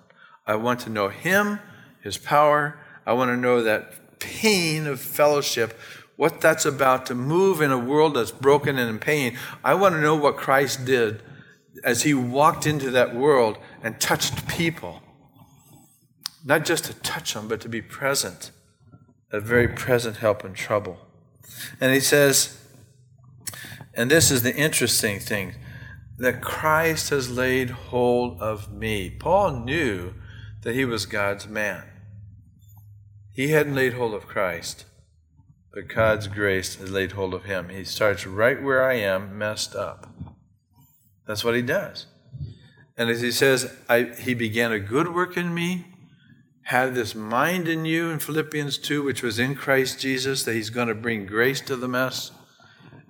I 0.46 0.54
want 0.56 0.80
to 0.80 0.90
know 0.90 1.08
Him, 1.08 1.60
His 2.02 2.18
power. 2.18 2.78
I 3.06 3.12
want 3.12 3.30
to 3.30 3.36
know 3.36 3.62
that 3.62 4.18
pain 4.18 4.86
of 4.86 5.00
fellowship, 5.00 5.78
what 6.16 6.40
that's 6.40 6.66
about 6.66 7.06
to 7.06 7.14
move 7.14 7.60
in 7.60 7.70
a 7.70 7.78
world 7.78 8.14
that's 8.14 8.30
broken 8.30 8.78
and 8.78 8.90
in 8.90 8.98
pain. 8.98 9.38
I 9.64 9.74
want 9.74 9.94
to 9.94 10.00
know 10.00 10.14
what 10.14 10.36
Christ 10.36 10.84
did 10.84 11.22
as 11.84 12.02
He 12.02 12.14
walked 12.14 12.66
into 12.66 12.90
that 12.90 13.14
world 13.14 13.58
and 13.82 14.00
touched 14.00 14.46
people. 14.48 15.02
Not 16.44 16.64
just 16.64 16.84
to 16.86 16.94
touch 16.94 17.34
them, 17.34 17.48
but 17.48 17.60
to 17.62 17.68
be 17.68 17.82
present, 17.82 18.50
a 19.30 19.40
very 19.40 19.68
present 19.68 20.18
help 20.18 20.44
in 20.44 20.54
trouble. 20.54 20.98
And 21.80 21.92
he 21.92 22.00
says, 22.00 22.56
and 23.94 24.10
this 24.10 24.30
is 24.30 24.42
the 24.42 24.54
interesting 24.54 25.18
thing 25.18 25.54
that 26.18 26.40
Christ 26.40 27.10
has 27.10 27.30
laid 27.30 27.70
hold 27.70 28.40
of 28.40 28.72
me. 28.72 29.10
Paul 29.10 29.60
knew 29.64 30.14
that 30.62 30.74
he 30.74 30.84
was 30.84 31.06
God's 31.06 31.48
man. 31.48 31.84
He 33.32 33.48
hadn't 33.48 33.74
laid 33.74 33.94
hold 33.94 34.14
of 34.14 34.26
Christ, 34.26 34.84
but 35.72 35.88
God's 35.88 36.26
grace 36.26 36.74
had 36.76 36.90
laid 36.90 37.12
hold 37.12 37.32
of 37.32 37.44
him. 37.44 37.68
He 37.68 37.84
starts 37.84 38.26
right 38.26 38.62
where 38.62 38.84
I 38.84 38.94
am, 38.94 39.38
messed 39.38 39.74
up. 39.74 40.08
That's 41.26 41.44
what 41.44 41.54
he 41.54 41.62
does. 41.62 42.06
And 42.96 43.08
as 43.08 43.20
he 43.22 43.30
says, 43.30 43.74
he 44.20 44.34
began 44.34 44.72
a 44.72 44.80
good 44.80 45.14
work 45.14 45.36
in 45.36 45.54
me, 45.54 45.86
had 46.64 46.94
this 46.94 47.14
mind 47.14 47.66
in 47.66 47.84
you 47.84 48.10
in 48.10 48.18
Philippians 48.18 48.76
2, 48.78 49.02
which 49.02 49.22
was 49.22 49.38
in 49.38 49.54
Christ 49.54 49.98
Jesus, 49.98 50.42
that 50.44 50.54
he's 50.54 50.70
going 50.70 50.88
to 50.88 50.94
bring 50.94 51.24
grace 51.24 51.60
to 51.62 51.76
the 51.76 51.88
mess. 51.88 52.32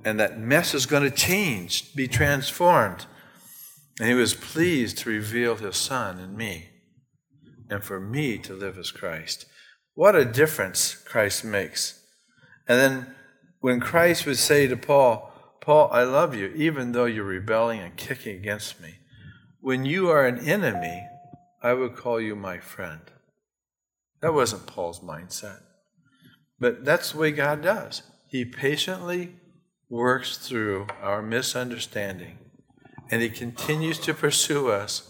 And 0.04 0.20
that 0.20 0.38
mess 0.38 0.72
is 0.72 0.86
going 0.86 1.02
to 1.02 1.10
change, 1.10 1.94
be 1.94 2.06
transformed. 2.06 3.06
And 3.98 4.08
he 4.08 4.14
was 4.14 4.32
pleased 4.32 4.98
to 4.98 5.10
reveal 5.10 5.56
his 5.56 5.76
son 5.76 6.18
in 6.18 6.36
me 6.36 6.69
and 7.70 7.82
for 7.82 8.00
me 8.00 8.36
to 8.38 8.52
live 8.52 8.76
as 8.76 8.90
Christ. 8.90 9.46
What 9.94 10.16
a 10.16 10.24
difference 10.24 10.94
Christ 10.94 11.44
makes. 11.44 12.02
And 12.68 12.78
then 12.78 13.14
when 13.60 13.80
Christ 13.80 14.26
would 14.26 14.38
say 14.38 14.66
to 14.66 14.76
Paul, 14.76 15.32
Paul, 15.60 15.90
I 15.92 16.02
love 16.02 16.34
you, 16.34 16.48
even 16.56 16.92
though 16.92 17.04
you're 17.04 17.24
rebelling 17.24 17.80
and 17.80 17.96
kicking 17.96 18.36
against 18.36 18.80
me. 18.80 18.94
When 19.60 19.84
you 19.84 20.08
are 20.08 20.26
an 20.26 20.38
enemy, 20.38 21.06
I 21.62 21.74
would 21.74 21.94
call 21.94 22.20
you 22.20 22.34
my 22.34 22.58
friend. 22.58 23.02
That 24.22 24.34
wasn't 24.34 24.66
Paul's 24.66 25.00
mindset. 25.00 25.60
But 26.58 26.84
that's 26.84 27.12
the 27.12 27.18
way 27.18 27.30
God 27.30 27.62
does. 27.62 28.02
He 28.26 28.44
patiently 28.44 29.34
works 29.88 30.38
through 30.38 30.86
our 31.02 31.20
misunderstanding, 31.20 32.38
and 33.10 33.20
He 33.20 33.28
continues 33.28 33.98
to 34.00 34.14
pursue 34.14 34.70
us 34.70 35.09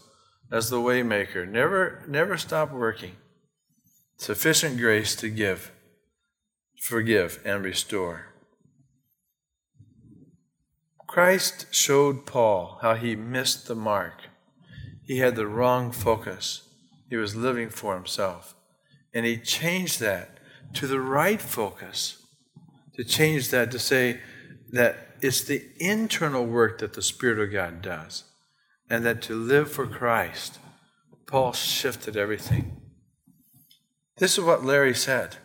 as 0.53 0.71
the 0.71 0.77
waymaker. 0.77 1.49
Never, 1.49 2.05
never 2.09 2.37
stop 2.37 2.73
working. 2.73 3.17
Sufficient 4.17 4.79
grace 4.79 5.15
to 5.17 5.29
give, 5.29 5.73
forgive, 6.81 7.41
and 7.45 7.65
restore. 7.65 8.27
Christ 11.07 11.67
showed 11.71 12.27
Paul 12.27 12.79
how 12.83 12.95
he 12.95 13.17
missed 13.17 13.67
the 13.67 13.75
mark 13.75 14.23
he 15.11 15.19
had 15.19 15.35
the 15.35 15.49
wrong 15.49 15.91
focus. 15.91 16.69
He 17.09 17.17
was 17.17 17.35
living 17.35 17.69
for 17.69 17.97
himself. 17.97 18.55
And 19.13 19.27
he 19.27 19.39
changed 19.39 19.99
that 19.99 20.39
to 20.75 20.87
the 20.87 21.01
right 21.01 21.41
focus. 21.41 22.25
To 22.95 23.03
change 23.03 23.49
that 23.51 23.73
to 23.73 23.81
say 23.81 24.21
that 24.71 25.17
it's 25.21 25.43
the 25.43 25.65
internal 25.81 26.47
work 26.47 26.79
that 26.79 26.93
the 26.93 27.03
Spirit 27.03 27.41
of 27.41 27.51
God 27.51 27.83
does. 27.83 28.23
And 28.91 29.07
that 29.07 29.23
to 29.23 29.35
live 29.35 29.71
for 29.71 29.87
Christ, 29.87 30.59
Paul 31.27 31.53
shifted 31.53 32.17
everything. 32.17 32.81
This 34.19 34.37
is 34.37 34.45
what 34.45 34.65
Larry 34.65 34.95
said. 34.95 35.37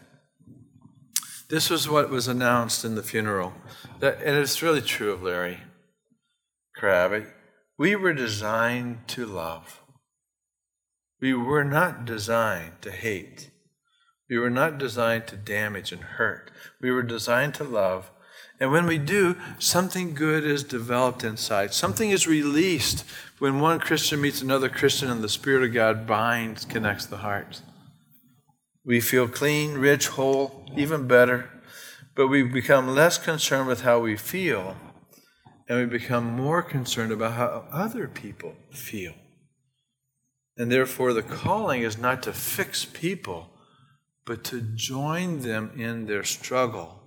This 1.49 1.69
was 1.69 1.87
what 1.87 2.09
was 2.09 2.27
announced 2.27 2.83
in 2.83 2.95
the 2.95 3.03
funeral. 3.03 3.53
That, 3.99 4.17
and 4.21 4.35
it's 4.35 4.63
really 4.63 4.81
true 4.81 5.11
of 5.13 5.21
Larry 5.21 5.59
Crabb. 6.75 7.27
We 7.77 7.95
were 7.95 8.13
designed 8.13 9.07
to 9.09 9.25
love. 9.25 9.81
We 11.21 11.33
were 11.33 11.63
not 11.63 12.05
designed 12.05 12.81
to 12.81 12.91
hate. 12.91 13.51
We 14.29 14.39
were 14.39 14.49
not 14.49 14.77
designed 14.77 15.27
to 15.27 15.37
damage 15.37 15.91
and 15.91 16.01
hurt. 16.01 16.51
We 16.81 16.91
were 16.91 17.03
designed 17.03 17.53
to 17.55 17.63
love. 17.63 18.11
And 18.59 18.71
when 18.71 18.85
we 18.85 18.97
do, 18.97 19.35
something 19.59 20.13
good 20.13 20.45
is 20.45 20.63
developed 20.63 21.23
inside. 21.23 21.73
Something 21.73 22.11
is 22.11 22.25
released 22.27 23.03
when 23.39 23.59
one 23.59 23.79
Christian 23.79 24.21
meets 24.21 24.41
another 24.41 24.69
Christian 24.69 25.09
and 25.09 25.21
the 25.21 25.29
Spirit 25.29 25.63
of 25.63 25.73
God 25.73 26.07
binds, 26.07 26.63
connects 26.63 27.05
the 27.05 27.17
hearts. 27.17 27.61
We 28.85 29.01
feel 29.01 29.27
clean, 29.27 29.73
rich, 29.73 30.07
whole, 30.09 30.65
even 30.75 31.07
better, 31.07 31.49
but 32.15 32.27
we 32.27 32.43
become 32.43 32.95
less 32.95 33.17
concerned 33.17 33.67
with 33.67 33.81
how 33.81 33.99
we 33.99 34.15
feel 34.15 34.77
and 35.67 35.79
we 35.79 35.85
become 35.85 36.23
more 36.23 36.61
concerned 36.61 37.11
about 37.11 37.33
how 37.33 37.65
other 37.71 38.07
people 38.07 38.53
feel. 38.71 39.13
And 40.57 40.71
therefore, 40.71 41.11
the 41.11 41.23
calling 41.23 41.81
is 41.81 41.97
not 41.97 42.23
to 42.23 42.33
fix 42.33 42.85
people, 42.85 43.49
but 44.25 44.43
to 44.45 44.61
join 44.61 45.41
them 45.41 45.71
in 45.75 46.05
their 46.05 46.23
struggle 46.23 47.01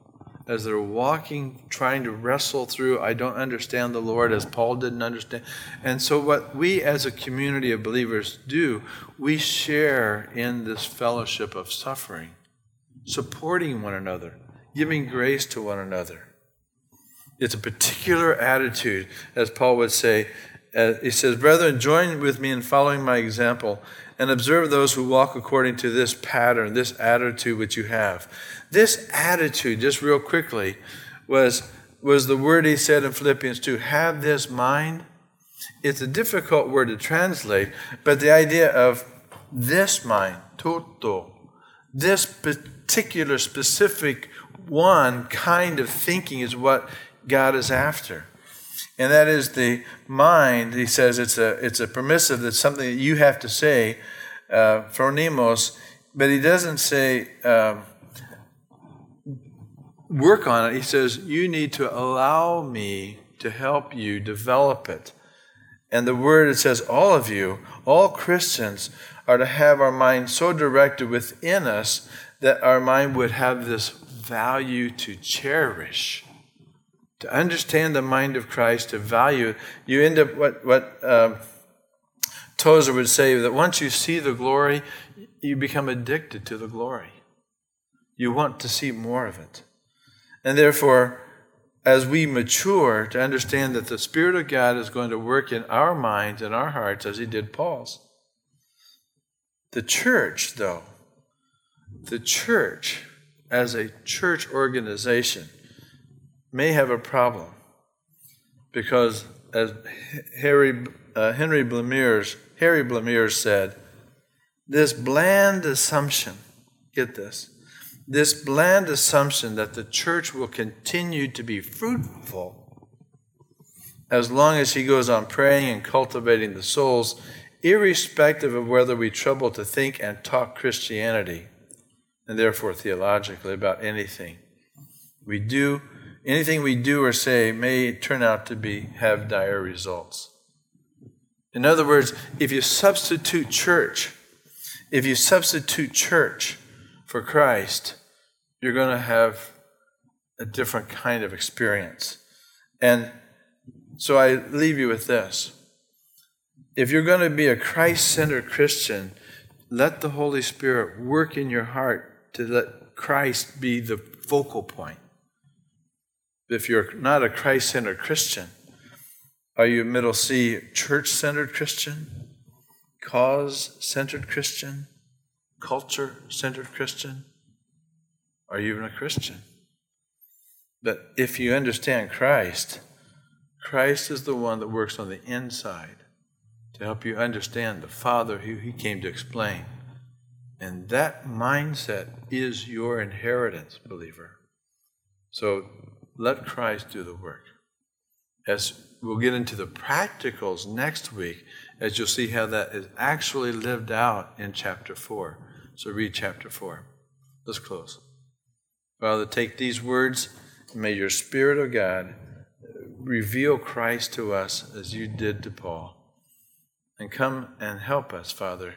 as 0.49 0.65
they're 0.65 0.81
walking, 0.81 1.63
trying 1.69 2.03
to 2.05 2.11
wrestle 2.11 2.65
through, 2.65 3.01
I 3.01 3.13
don't 3.13 3.37
understand 3.37 3.95
the 3.95 4.01
Lord 4.01 4.33
as 4.33 4.47
Paul 4.47 4.77
didn't 4.77 5.03
understand. 5.03 5.45
And 5.85 6.01
so, 6.01 6.19
what 6.19 6.57
we 6.57 6.83
as 6.83 7.05
a 7.05 7.11
community 7.11 7.71
of 7.71 7.83
believers 7.83 8.39
do, 8.47 8.83
we 9.19 9.37
share 9.37 10.31
in 10.35 10.65
this 10.65 10.87
fellowship 10.87 11.55
of 11.55 11.71
suffering, 11.71 12.31
supporting 13.05 13.83
one 13.83 13.93
another, 13.93 14.39
giving 14.75 15.07
grace 15.07 15.45
to 15.47 15.63
one 15.63 15.79
another. 15.79 16.29
It's 17.39 17.55
a 17.55 17.59
particular 17.59 18.35
attitude, 18.35 19.07
as 19.37 19.51
Paul 19.51 19.77
would 19.77 19.93
say. 19.93 20.29
Uh, 20.75 20.95
he 21.03 21.11
says, 21.11 21.37
Brethren, 21.37 21.81
join 21.81 22.21
with 22.21 22.41
me 22.41 22.51
in 22.51 22.63
following 22.63 23.03
my 23.03 23.17
example 23.17 23.81
and 24.19 24.31
observe 24.31 24.71
those 24.71 24.95
who 24.95 25.09
walk 25.09 25.35
according 25.37 25.77
to 25.77 25.91
this 25.91 26.13
pattern, 26.15 26.75
this 26.75 26.99
attitude 26.99 27.59
which 27.59 27.77
you 27.77 27.85
have. 27.85 28.31
This 28.71 29.09
attitude, 29.13 29.81
just 29.81 30.03
real 30.03 30.19
quickly, 30.19 30.77
was, 31.27 31.71
was 32.03 32.27
the 32.27 32.37
word 32.37 32.67
he 32.67 32.77
said 32.77 33.05
in 33.05 33.13
Philippians 33.13 33.61
2 33.61 33.77
have 33.79 34.23
this 34.23 34.51
mind. 34.51 35.05
It's 35.83 36.01
a 36.01 36.07
difficult 36.07 36.69
word 36.69 36.89
to 36.89 36.97
translate, 36.97 37.73
but 38.05 38.21
the 38.21 38.31
idea 38.31 38.71
of 38.71 39.05
this 39.53 40.05
mind, 40.05 40.37
toto, 40.57 41.33
this 41.95 42.27
particular 42.27 43.39
specific 43.39 44.29
one 44.67 45.25
kind 45.27 45.81
of 45.81 45.89
thinking 45.89 46.41
is 46.41 46.55
what 46.55 46.89
God 47.27 47.55
is 47.55 47.71
after. 47.71 48.27
And 48.99 49.13
that 49.13 49.29
is 49.29 49.53
the 49.53 49.85
mind, 50.09 50.75
he 50.75 50.87
says 50.87 51.19
it's 51.21 51.39
a, 51.39 51.51
it's 51.65 51.79
a 51.79 51.87
permissive, 51.87 52.41
that's 52.41 52.59
something 52.59 52.85
that 52.85 53.01
you 53.01 53.17
have 53.17 53.39
to 53.41 53.49
say, 53.49 53.99
uh, 54.51 54.83
phronimos, 54.91 55.77
but 56.15 56.31
he 56.31 56.41
doesn't 56.41 56.79
say 56.79 57.29
um, 57.45 57.85
work 60.09 60.49
on 60.49 60.71
it. 60.71 60.75
He 60.75 60.83
says 60.83 61.19
you 61.19 61.49
need 61.49 61.73
to 61.75 61.97
allow 61.97 62.63
me 62.63 63.21
to 63.39 63.51
help 63.51 63.95
you 63.95 64.19
develop 64.19 64.89
it. 64.89 65.13
And 65.93 66.07
the 66.07 66.17
word, 66.17 66.49
it 66.49 66.57
says, 66.57 66.81
all 66.81 67.15
of 67.15 67.31
you, 67.31 67.61
all 67.87 68.09
Christians, 68.09 68.91
are 69.27 69.39
to 69.39 69.47
have 69.47 69.81
our 69.81 69.93
mind 69.93 70.29
so 70.29 70.53
directed 70.53 71.09
within 71.09 71.67
us 71.67 72.09
that 72.41 72.63
our 72.63 72.81
mind 72.81 73.17
would 73.17 73.31
have 73.31 73.67
this 73.67 73.91
value 73.91 74.91
to 74.91 75.17
cherish. 75.17 76.25
To 77.21 77.35
understand 77.35 77.97
the 77.97 78.03
mind 78.03 78.37
of 78.37 78.49
Christ, 78.49 78.91
to 78.91 78.99
value, 78.99 79.55
you 79.87 80.03
end 80.03 80.19
up 80.19 80.37
what, 80.37 80.65
what 80.65 80.99
um, 81.03 81.37
Tozer 82.57 82.93
would 82.93 83.09
say 83.09 83.35
that 83.39 83.53
once 83.53 83.81
you 83.81 83.91
see 83.91 84.19
the 84.19 84.35
glory, 84.35 84.83
you 85.41 85.57
become 85.57 85.89
addicted 85.89 86.47
to 86.47 86.57
the 86.57 86.69
glory. 86.69 87.11
You 88.17 88.33
want 88.33 88.61
to 88.61 88.69
see 88.69 88.93
more 88.93 89.27
of 89.27 89.39
it. 89.39 89.63
And 90.45 90.57
therefore, 90.57 91.21
as 91.85 92.07
we 92.07 92.27
mature 92.27 93.07
to 93.07 93.23
understand 93.23 93.75
that 93.75 93.87
the 93.87 93.99
Spirit 93.99 94.35
of 94.35 94.49
God 94.49 94.77
is 94.77 94.91
going 94.91 95.11
to 95.11 95.19
work 95.19 95.53
in 95.53 95.65
our 95.65 95.95
minds 95.95 96.43
and 96.43 96.55
our 96.55 96.71
hearts 96.71 97.07
as 97.07 97.19
He 97.19 97.27
did 97.27 97.53
Paul's. 97.53 98.01
The 99.73 99.83
church, 99.83 100.55
though, 100.55 100.83
the 102.03 102.19
church 102.19 103.05
as 103.51 103.75
a 103.75 103.91
church 104.05 104.51
organization 104.51 105.49
may 106.53 106.73
have 106.73 106.91
a 106.91 106.99
problem 106.99 107.51
because, 108.73 109.25
as 109.53 109.73
Harry, 110.41 110.85
uh, 111.15 111.33
Henry 111.33 111.65
Blamires, 111.65 112.37
Harry 112.59 113.31
said, 113.31 113.77
this 114.67 114.93
bland 114.93 115.65
assumption, 115.65 116.35
get 116.95 117.15
this, 117.15 117.51
this 118.07 118.35
bland 118.35 118.89
assumption 118.89 119.55
that 119.57 119.75
the 119.75 119.85
church 119.85 120.35
will 120.35 120.49
continue 120.49 121.29
to 121.29 121.43
be 121.43 121.61
fruitful 121.61 122.69
as 124.11 124.31
long 124.31 124.57
as 124.57 124.73
he 124.73 124.85
goes 124.85 125.09
on 125.09 125.27
praying 125.27 125.69
and 125.69 125.85
cultivating 125.85 126.55
the 126.55 126.63
souls, 126.63 127.21
irrespective 127.63 128.55
of 128.55 128.67
whether 128.67 128.97
we 128.97 129.11
trouble 129.11 129.51
to 129.51 129.65
think 129.65 130.01
and 130.03 130.25
talk 130.25 130.57
Christianity, 130.57 131.47
and 132.27 132.39
therefore 132.39 132.73
theologically 132.73 133.53
about 133.53 133.85
anything. 133.85 134.39
We 135.27 135.39
do 135.39 135.83
anything 136.29 136.63
we 136.63 136.77
do 136.77 137.03
or 137.03 137.13
say 137.13 137.51
may 137.51 137.93
turn 137.93 138.23
out 138.23 138.47
to 138.47 138.55
be 138.55 138.83
have 138.99 139.29
dire 139.29 139.61
results. 139.61 140.31
In 141.55 141.65
other 141.65 141.87
words, 141.87 142.13
if 142.39 142.53
you 142.53 142.61
substitute 142.61 143.49
church, 143.49 144.15
if 144.93 145.07
you 145.07 145.15
substitute 145.15 145.93
church 145.93 146.59
for 147.07 147.23
Christ, 147.23 147.97
you're 148.61 148.75
going 148.75 148.91
to 148.91 149.03
have 149.03 149.53
a 150.39 150.45
different 150.45 150.91
kind 150.91 151.25
of 151.25 151.33
experience. 151.33 152.19
And 152.81 153.11
so 153.97 154.19
I 154.19 154.35
leave 154.35 154.79
you 154.79 154.89
with 154.89 155.07
this. 155.07 155.53
If 156.77 156.91
you're 156.91 157.03
going 157.03 157.29
to 157.29 157.35
be 157.35 157.49
a 157.49 157.57
Christ 157.57 158.07
centered 158.07 158.47
Christian, 158.47 159.13
let 159.71 160.01
the 160.01 160.11
Holy 160.11 160.43
Spirit 160.43 161.01
work 161.01 161.37
in 161.37 161.51
your 161.51 161.65
heart 161.65 162.33
to 162.35 162.47
let 162.47 162.95
Christ 162.95 163.61
be 163.61 163.81
the 163.81 163.97
focal 163.97 164.63
point. 164.63 164.99
If 166.49 166.69
you're 166.69 166.95
not 166.95 167.23
a 167.23 167.29
Christ 167.29 167.71
centered 167.71 167.99
Christian, 167.99 168.49
are 169.57 169.67
you 169.67 169.83
a 169.83 169.85
middle 169.85 170.15
C 170.15 170.61
church 170.73 171.09
centered 171.11 171.53
Christian? 171.53 172.07
Cause 173.03 173.77
centered 173.81 174.29
Christian? 174.29 174.87
Culture 175.61 176.17
centered 176.29 176.73
Christian? 176.73 177.25
Are 178.49 178.59
you 178.59 178.73
even 178.73 178.85
a 178.85 178.91
Christian? 178.91 179.43
But 180.83 181.13
if 181.17 181.39
you 181.39 181.55
understand 181.55 182.11
Christ, 182.11 182.81
Christ 183.61 184.11
is 184.11 184.25
the 184.25 184.35
one 184.35 184.61
that 184.61 184.69
works 184.69 184.99
on 184.99 185.09
the 185.09 185.23
inside 185.25 185.97
to 186.75 186.85
help 186.85 187.05
you 187.05 187.17
understand 187.17 187.83
the 187.83 187.89
Father 187.89 188.39
who 188.39 188.55
He 188.55 188.73
came 188.73 189.01
to 189.03 189.09
explain. 189.09 189.65
And 190.61 190.89
that 190.89 191.27
mindset 191.27 192.09
is 192.31 192.69
your 192.69 193.01
inheritance, 193.01 193.79
believer. 193.87 194.39
So 195.31 195.67
let 196.19 196.45
Christ 196.45 196.91
do 196.91 197.05
the 197.05 197.15
work. 197.15 197.45
As 198.47 198.85
we'll 199.01 199.19
get 199.19 199.35
into 199.35 199.55
the 199.55 199.67
practicals 199.67 200.67
next 200.67 201.13
week, 201.13 201.45
as 201.81 201.97
you'll 201.97 202.09
see 202.09 202.29
how 202.29 202.47
that 202.47 202.75
is 202.75 202.89
actually 202.97 203.53
lived 203.53 203.93
out 203.93 204.35
in 204.37 204.53
chapter 204.53 204.95
4. 204.95 205.39
So 205.77 205.91
read 205.91 206.13
chapter 206.13 206.51
4. 206.51 206.85
Let's 207.47 207.61
close. 207.61 208.01
Father, 209.01 209.27
take 209.27 209.57
these 209.57 209.83
words, 209.83 210.29
may 210.75 210.93
your 210.93 211.11
Spirit 211.11 211.59
of 211.59 211.73
God 211.73 212.15
reveal 212.99 213.59
Christ 213.59 214.13
to 214.15 214.33
us 214.35 214.75
as 214.75 214.95
you 214.95 215.07
did 215.07 215.43
to 215.45 215.51
Paul. 215.51 215.95
And 216.99 217.13
come 217.13 217.55
and 217.61 217.79
help 217.81 218.13
us, 218.13 218.33
Father, 218.33 218.75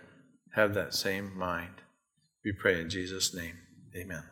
have 0.53 0.75
that 0.75 0.93
same 0.93 1.35
mind. 1.35 1.81
We 2.45 2.51
pray 2.51 2.79
in 2.79 2.89
Jesus' 2.89 3.33
name. 3.33 3.57
Amen. 3.95 4.23